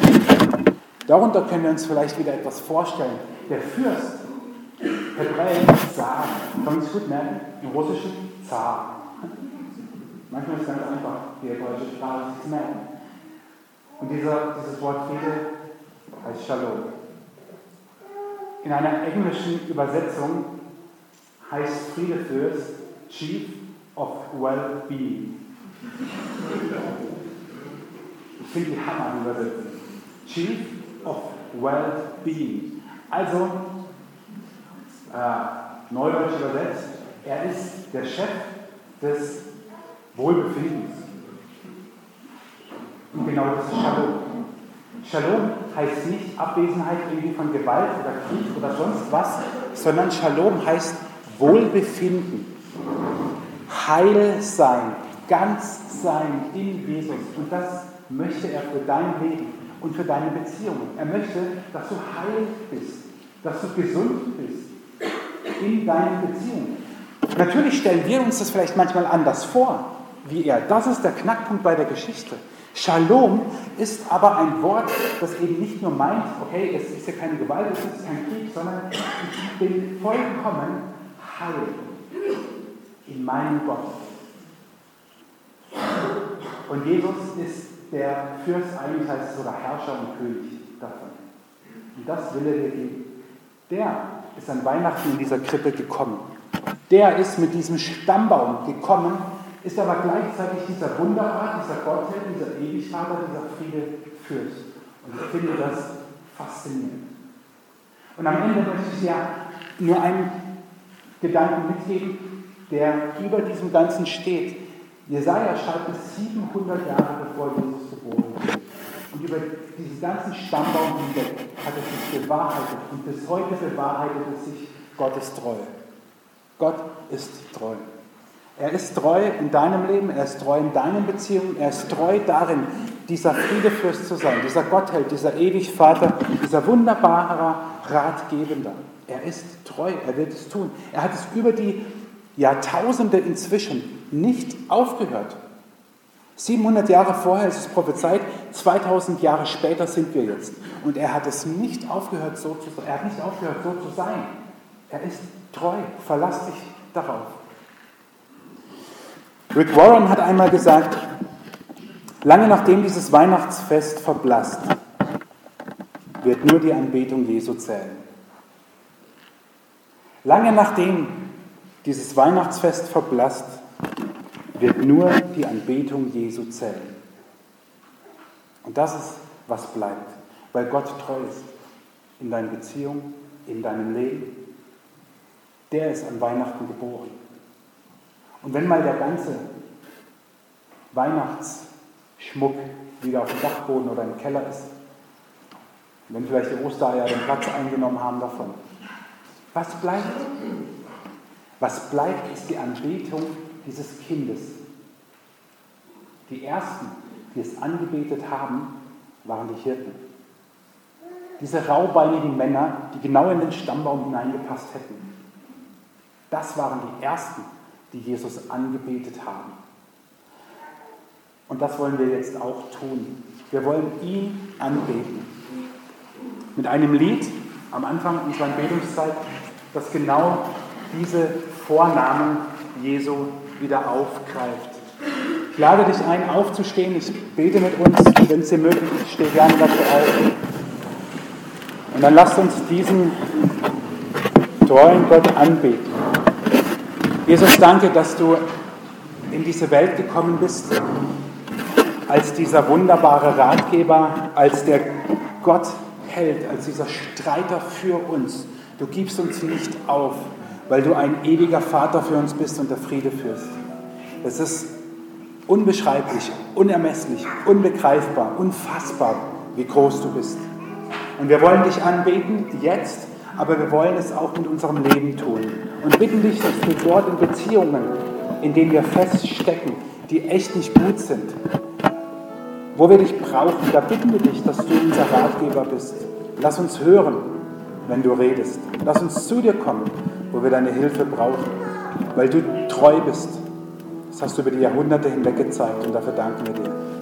Darunter 1.08 1.42
können 1.44 1.64
wir 1.64 1.70
uns 1.72 1.86
vielleicht 1.86 2.20
wieder 2.20 2.34
etwas 2.34 2.60
vorstellen. 2.60 3.18
Der 3.50 3.62
Fürst 3.62 4.19
Hebräisch 5.20 5.94
Zar. 5.94 6.24
Kann 6.54 6.64
man 6.64 6.82
sich 6.82 6.94
gut 6.94 7.10
merken? 7.10 7.42
Im 7.62 7.70
Russischen 7.72 8.32
Zar. 8.48 9.02
Manchmal 10.32 10.56
ist 10.56 10.62
es 10.62 10.68
ganz 10.68 10.82
einfach, 10.82 11.18
die 11.44 11.50
hebräische 11.50 11.96
Sprache 11.98 12.32
sich 12.32 12.44
zu 12.44 12.50
merken. 12.50 12.80
Und 14.00 14.10
dieser, 14.10 14.56
dieses 14.62 14.82
Wort 14.82 15.08
Friede 15.08 15.34
heißt 16.24 16.48
Shalom. 16.48 16.84
In 18.64 18.72
einer 18.72 19.04
englischen 19.04 19.68
Übersetzung 19.68 20.46
heißt 21.52 21.92
Friede 21.96 22.20
Fürst 22.20 22.72
Chief 23.10 23.50
of 23.96 24.10
Well-Being. 24.40 25.36
Ich 28.42 28.48
finde 28.48 28.70
die 28.72 28.80
Hammer 28.80 29.22
Übersetzung. 29.22 29.66
Chief 30.26 30.60
of 31.04 31.18
Well-Being. 31.60 32.82
Also 33.10 33.50
äh, 35.14 35.94
neudeutsch 35.94 36.40
übersetzt, 36.40 36.84
er 37.26 37.46
ist 37.46 37.94
der 37.94 38.06
Chef 38.06 38.30
des 39.02 39.42
Wohlbefindens. 40.16 40.96
Und 43.14 43.28
genau 43.28 43.56
das 43.56 43.66
ist 43.66 43.82
Shalom. 43.82 44.14
Shalom 45.04 45.52
heißt 45.76 46.08
nicht 46.08 46.40
Abwesenheit 46.40 46.98
irgendwie 47.12 47.34
von 47.34 47.52
Gewalt 47.52 47.90
oder 48.02 48.12
Krieg 48.28 48.56
oder 48.58 48.76
sonst 48.76 49.12
was, 49.12 49.40
sondern 49.74 50.12
Shalom 50.12 50.66
heißt 50.66 50.96
Wohlbefinden, 51.40 52.46
Heil 53.88 54.42
sein, 54.42 54.94
ganz 55.28 56.04
sein 56.04 56.46
in 56.54 56.88
Jesus. 56.88 57.16
Und 57.38 57.52
das 57.52 57.84
möchte 58.10 58.52
er 58.52 58.62
für 58.62 58.80
dein 58.86 59.14
Leben 59.22 59.48
und 59.82 59.96
für 59.96 60.04
deine 60.04 60.32
Beziehungen. 60.32 60.90
Er 60.98 61.06
möchte, 61.06 61.40
dass 61.72 61.88
du 61.88 61.96
heil 61.96 62.48
bist, 62.72 63.06
dass 63.44 63.62
du 63.62 63.82
gesund 63.82 64.38
bist, 64.38 64.69
in 65.62 65.86
deinen 65.86 66.22
Beziehungen. 66.22 66.78
Natürlich 67.38 67.80
stellen 67.80 68.04
wir 68.06 68.22
uns 68.22 68.40
das 68.40 68.50
vielleicht 68.50 68.76
manchmal 68.76 69.06
anders 69.06 69.44
vor, 69.46 69.86
wie 70.28 70.46
er. 70.46 70.62
Das 70.62 70.88
ist 70.88 71.04
der 71.04 71.12
Knackpunkt 71.12 71.64
bei 71.64 71.76
der 71.76 71.86
Geschichte. 71.86 72.36
Shalom 72.74 73.42
ist 73.78 74.02
aber 74.10 74.38
ein 74.38 74.62
Wort, 74.62 74.90
das 75.20 75.40
eben 75.42 75.60
nicht 75.60 75.82
nur 75.82 75.92
meint, 75.92 76.24
okay, 76.42 76.76
es 76.76 76.98
ist 76.98 77.08
ja 77.08 77.14
keine 77.14 77.38
Gewalt, 77.38 77.68
es 77.74 77.80
ist 77.80 78.06
kein 78.06 78.26
Krieg, 78.28 78.54
sondern 78.54 78.84
ich 78.92 79.60
bin 79.60 80.00
vollkommen 80.02 80.84
heil 81.40 81.74
in 83.08 83.26
meinem 83.26 83.62
Gott. 83.66 83.94
Und 86.70 86.86
Jesus 86.86 87.16
ist 87.44 87.68
der 87.92 88.40
Fürst, 88.46 88.78
eigentlich 88.78 89.10
heißt 89.10 89.32
es 89.32 89.38
sogar 89.38 89.56
Herrscher 89.62 90.00
und 90.00 90.18
König 90.20 90.52
davon. 90.80 91.10
Und 91.98 92.08
das 92.08 92.34
will 92.36 92.48
er 92.48 92.54
dir 92.54 92.70
geben. 92.70 93.06
Der 93.72 94.19
ist 94.40 94.50
an 94.50 94.64
Weihnachten 94.66 95.12
in 95.12 95.18
dieser 95.20 95.40
Krippe 95.40 95.72
gekommen. 95.72 96.20
Der 96.90 97.18
ist 97.18 97.38
mit 97.38 97.54
diesem 97.54 97.78
Stammbaum 97.78 98.66
gekommen, 98.66 99.18
ist 99.64 99.78
aber 99.78 99.98
gleichzeitig 100.02 100.64
dieser 100.68 100.98
Wunderart, 100.98 101.64
dieser 101.64 101.82
Gottheit, 101.82 102.22
dieser 102.34 102.58
Ewigvater, 102.58 103.20
dieser 103.28 103.44
Friede 103.58 103.88
Fürst. 104.26 104.58
Und 105.06 105.20
ich 105.20 105.28
finde 105.32 105.58
das 105.58 105.92
faszinierend. 106.38 107.10
Und 108.18 108.28
am 108.28 108.36
Ende 108.44 108.62
möchte 108.62 108.96
ich 108.98 109.04
ja 109.04 109.16
nur 109.80 110.02
einen 110.02 110.32
Gedanken 111.22 111.74
mitgeben, 111.74 112.18
der 112.72 112.94
über 113.24 113.42
diesem 113.42 113.72
Ganzen 113.72 114.06
steht. 114.06 114.58
Jesaja 115.08 115.56
schreibt 115.58 115.90
es 115.90 116.16
700 116.18 116.88
Jahre 116.88 117.26
bevor 117.26 117.52
Jesus 117.56 117.90
geboren 117.90 118.24
wurde. 118.34 118.60
Und 119.12 119.24
über 119.24 119.38
diesen 119.78 120.00
ganzen 120.00 120.34
Stammbaum 120.36 120.98
hinweg 121.08 121.36
hat 121.66 121.74
es 121.78 122.12
sich 122.12 122.22
bewahrheitet. 122.22 122.78
Und 122.92 123.06
bis 123.06 123.28
heute 123.28 123.56
bewahrheitet 123.56 124.22
es 124.38 124.46
sich 124.46 124.68
Gottes 124.98 125.34
Treue. 125.34 125.68
Gott 126.60 126.76
ist 127.10 127.32
treu. 127.54 127.76
Er 128.60 128.72
ist 128.72 128.94
treu 128.94 129.22
in 129.40 129.50
deinem 129.50 129.88
Leben, 129.88 130.10
er 130.10 130.26
ist 130.26 130.42
treu 130.42 130.58
in 130.58 130.74
deinen 130.74 131.08
Beziehungen, 131.08 131.56
er 131.58 131.70
ist 131.70 131.90
treu 131.90 132.20
darin, 132.28 132.68
dieser 133.08 133.34
Friedefürst 133.34 134.08
zu 134.08 134.16
sein, 134.16 134.40
dieser 134.44 134.64
Gottheld, 134.64 135.10
dieser 135.10 135.36
Ewigvater, 135.36 136.14
dieser 136.44 136.68
wunderbare 136.68 137.56
Ratgebender. 137.86 138.74
Er 139.08 139.24
ist 139.24 139.46
treu, 139.64 139.92
er 140.06 140.18
wird 140.18 140.34
es 140.34 140.50
tun. 140.50 140.70
Er 140.92 141.04
hat 141.04 141.14
es 141.14 141.26
über 141.34 141.54
die 141.54 141.86
Jahrtausende 142.36 143.18
inzwischen 143.18 143.82
nicht 144.12 144.58
aufgehört. 144.68 145.38
700 146.36 146.88
Jahre 146.90 147.14
vorher 147.14 147.48
ist 147.48 147.60
es 147.60 147.68
prophezeit, 147.68 148.22
2000 148.52 149.22
Jahre 149.22 149.46
später 149.46 149.88
sind 149.88 150.14
wir 150.14 150.24
jetzt. 150.24 150.54
Und 150.84 150.98
er 150.98 151.14
hat 151.14 151.28
es 151.28 151.46
nicht 151.46 151.90
aufgehört, 151.90 152.38
so 152.38 152.56
zu, 152.56 152.70
er 152.86 152.96
hat 152.96 153.06
nicht 153.06 153.22
aufgehört, 153.22 153.58
so 153.64 153.90
zu 153.90 153.96
sein. 153.96 154.24
Er 154.90 155.02
ist 155.04 155.20
treu, 155.54 155.76
verlass 156.06 156.46
dich 156.46 156.56
darauf. 156.94 157.28
Rick 159.56 159.76
Warren 159.76 160.10
hat 160.10 160.20
einmal 160.20 160.50
gesagt, 160.50 160.98
lange 162.24 162.48
nachdem 162.48 162.84
dieses 162.84 163.12
Weihnachtsfest 163.12 164.00
verblasst, 164.00 164.60
wird 166.24 166.46
nur 166.46 166.60
die 166.60 166.74
Anbetung 166.74 167.26
Jesu 167.26 167.54
zählen. 167.56 167.98
Lange 170.24 170.52
nachdem 170.52 171.08
dieses 171.86 172.16
Weihnachtsfest 172.16 172.88
verblasst, 172.90 173.46
wird 174.60 174.84
nur 174.84 175.10
die 175.36 175.46
Anbetung 175.46 176.12
Jesu 176.14 176.44
zählen. 176.46 176.99
Und 178.64 178.78
das 178.78 178.96
ist, 178.96 179.14
was 179.48 179.66
bleibt, 179.68 180.12
weil 180.54 180.66
Gott 180.66 180.88
treu 181.06 181.20
ist 181.30 181.44
in 182.20 182.30
deinen 182.30 182.52
Beziehungen, 182.52 183.14
in 183.48 183.62
deinem 183.62 183.94
Leben. 183.94 184.36
Der 185.72 185.92
ist 185.92 186.08
an 186.08 186.20
Weihnachten 186.20 186.68
geboren. 186.68 187.12
Und 188.42 188.54
wenn 188.54 188.68
mal 188.68 188.82
der 188.82 188.96
ganze 188.96 189.38
Weihnachtsschmuck 190.94 192.56
wieder 193.02 193.22
auf 193.22 193.32
dem 193.32 193.42
Dachboden 193.42 193.90
oder 193.90 194.04
im 194.04 194.18
Keller 194.18 194.48
ist, 194.50 194.64
wenn 196.10 196.26
vielleicht 196.26 196.52
die 196.52 196.64
Ostereier 196.64 197.06
den 197.06 197.20
Platz 197.22 197.48
eingenommen 197.48 198.02
haben 198.02 198.20
davon, 198.20 198.54
was 199.54 199.76
bleibt? 199.76 200.06
Was 201.60 201.90
bleibt, 201.90 202.34
ist 202.34 202.50
die 202.50 202.58
Anbetung 202.58 203.26
dieses 203.66 204.00
Kindes. 204.08 204.40
Die 206.30 206.46
ersten, 206.46 206.88
die 207.40 207.48
es 207.48 207.62
angebetet 207.62 208.30
haben, 208.30 208.74
waren 209.24 209.48
die 209.48 209.62
Hirten. 209.62 209.92
Diese 211.40 211.66
raubeinigen 211.66 212.36
Männer, 212.36 212.90
die 212.94 213.00
genau 213.00 213.30
in 213.30 213.40
den 213.40 213.52
Stammbaum 213.52 214.06
hineingepasst 214.06 214.74
hätten. 214.74 214.96
Das 216.30 216.58
waren 216.58 216.82
die 216.82 217.04
ersten, 217.04 217.44
die 217.94 218.00
Jesus 218.00 218.50
angebetet 218.50 219.16
haben. 219.26 219.54
Und 221.48 221.62
das 221.62 221.80
wollen 221.80 221.98
wir 221.98 222.08
jetzt 222.08 222.40
auch 222.40 222.70
tun. 222.72 223.24
Wir 223.52 223.64
wollen 223.64 223.92
ihn 224.04 224.54
anbeten. 224.60 225.26
Mit 226.58 226.68
einem 226.68 226.94
Lied 226.94 227.26
am 227.72 227.86
Anfang 227.86 228.20
unserer 228.26 228.46
Anbetungszeit, 228.46 229.14
das 229.74 229.92
genau 229.92 230.46
diese 231.00 231.30
Vornamen 231.66 232.38
Jesu 232.82 233.28
wieder 233.62 233.90
aufgreift. 233.90 234.69
Ich 235.52 235.58
lade 235.58 235.84
dich 235.84 235.98
ein, 236.06 236.30
aufzustehen. 236.30 236.96
Ich 236.96 237.12
bete 237.36 237.60
mit 237.60 237.74
uns, 237.80 237.98
wenn 238.30 238.40
es 238.40 238.50
dir 238.50 238.58
möglich 238.58 238.84
ist, 239.02 239.14
steh 239.14 239.26
gerne 239.34 239.54
dafür 239.54 239.86
auf. 239.86 240.32
Und 241.96 242.04
dann 242.04 242.14
lasst 242.14 242.38
uns 242.38 242.54
diesen 242.70 243.12
treuen 244.68 245.08
Gott 245.10 245.36
anbeten. 245.36 245.92
Jesus, 247.28 247.58
danke, 247.58 247.90
dass 247.90 248.16
du 248.16 248.38
in 249.32 249.44
diese 249.44 249.70
Welt 249.70 249.98
gekommen 249.98 250.38
bist 250.40 250.66
als 252.08 252.34
dieser 252.34 252.68
wunderbare 252.68 253.38
Ratgeber, 253.38 254.32
als 254.36 254.66
der 254.66 254.80
Gott 255.44 255.68
hält, 256.08 256.50
als 256.50 256.66
dieser 256.66 256.86
Streiter 256.88 257.62
für 257.62 257.96
uns. 257.96 258.46
Du 258.80 258.88
gibst 258.88 259.20
uns 259.20 259.44
nicht 259.44 259.72
auf, 259.88 260.16
weil 260.70 260.82
du 260.82 260.94
ein 260.94 261.24
ewiger 261.24 261.62
Vater 261.62 262.02
für 262.02 262.16
uns 262.16 262.34
bist 262.34 262.60
und 262.60 262.70
der 262.70 262.78
Friede 262.78 263.12
führst. 263.12 263.48
Es 264.24 264.40
ist 264.40 264.79
unbeschreiblich, 265.50 266.32
unermesslich, 266.54 267.26
unbegreifbar, 267.46 268.34
unfassbar, 268.38 269.16
wie 269.56 269.66
groß 269.66 270.02
du 270.04 270.10
bist. 270.10 270.38
Und 271.20 271.28
wir 271.28 271.42
wollen 271.42 271.64
dich 271.64 271.84
anbeten, 271.84 272.46
jetzt, 272.62 273.08
aber 273.36 273.58
wir 273.58 273.72
wollen 273.72 273.98
es 273.98 274.12
auch 274.16 274.38
mit 274.38 274.46
unserem 274.46 274.84
Leben 274.84 275.18
tun. 275.18 275.42
Und 275.84 275.98
bitten 275.98 276.22
dich, 276.22 276.40
dass 276.40 276.60
du 276.62 276.88
dort 276.88 277.10
in 277.10 277.18
Beziehungen, 277.18 277.82
in 278.44 278.54
denen 278.54 278.72
wir 278.72 278.84
feststecken, 278.84 279.74
die 280.12 280.30
echt 280.30 280.56
nicht 280.56 280.74
gut 280.76 281.00
sind, 281.00 281.34
wo 282.78 282.90
wir 282.90 283.00
dich 283.00 283.20
brauchen, 283.20 283.72
da 283.74 283.80
bitten 283.80 284.14
wir 284.14 284.20
dich, 284.20 284.44
dass 284.44 284.58
du 284.58 284.74
unser 284.84 285.12
Ratgeber 285.12 285.66
bist. 285.66 285.96
Lass 286.40 286.60
uns 286.60 286.80
hören, 286.80 287.16
wenn 287.88 288.04
du 288.04 288.14
redest. 288.14 288.60
Lass 288.86 289.02
uns 289.02 289.28
zu 289.28 289.42
dir 289.42 289.54
kommen, 289.54 289.90
wo 290.32 290.44
wir 290.44 290.52
deine 290.52 290.72
Hilfe 290.72 291.06
brauchen, 291.06 291.50
weil 292.16 292.30
du 292.30 292.68
treu 292.68 293.02
bist. 293.02 293.30
Das 294.20 294.32
hast 294.32 294.38
du 294.38 294.42
über 294.42 294.52
die 294.52 294.60
Jahrhunderte 294.60 295.10
hinweg 295.10 295.38
gezeigt 295.38 295.86
und 295.86 295.94
dafür 295.94 296.12
danken 296.12 296.46
wir 296.46 296.54
dir. 296.54 296.99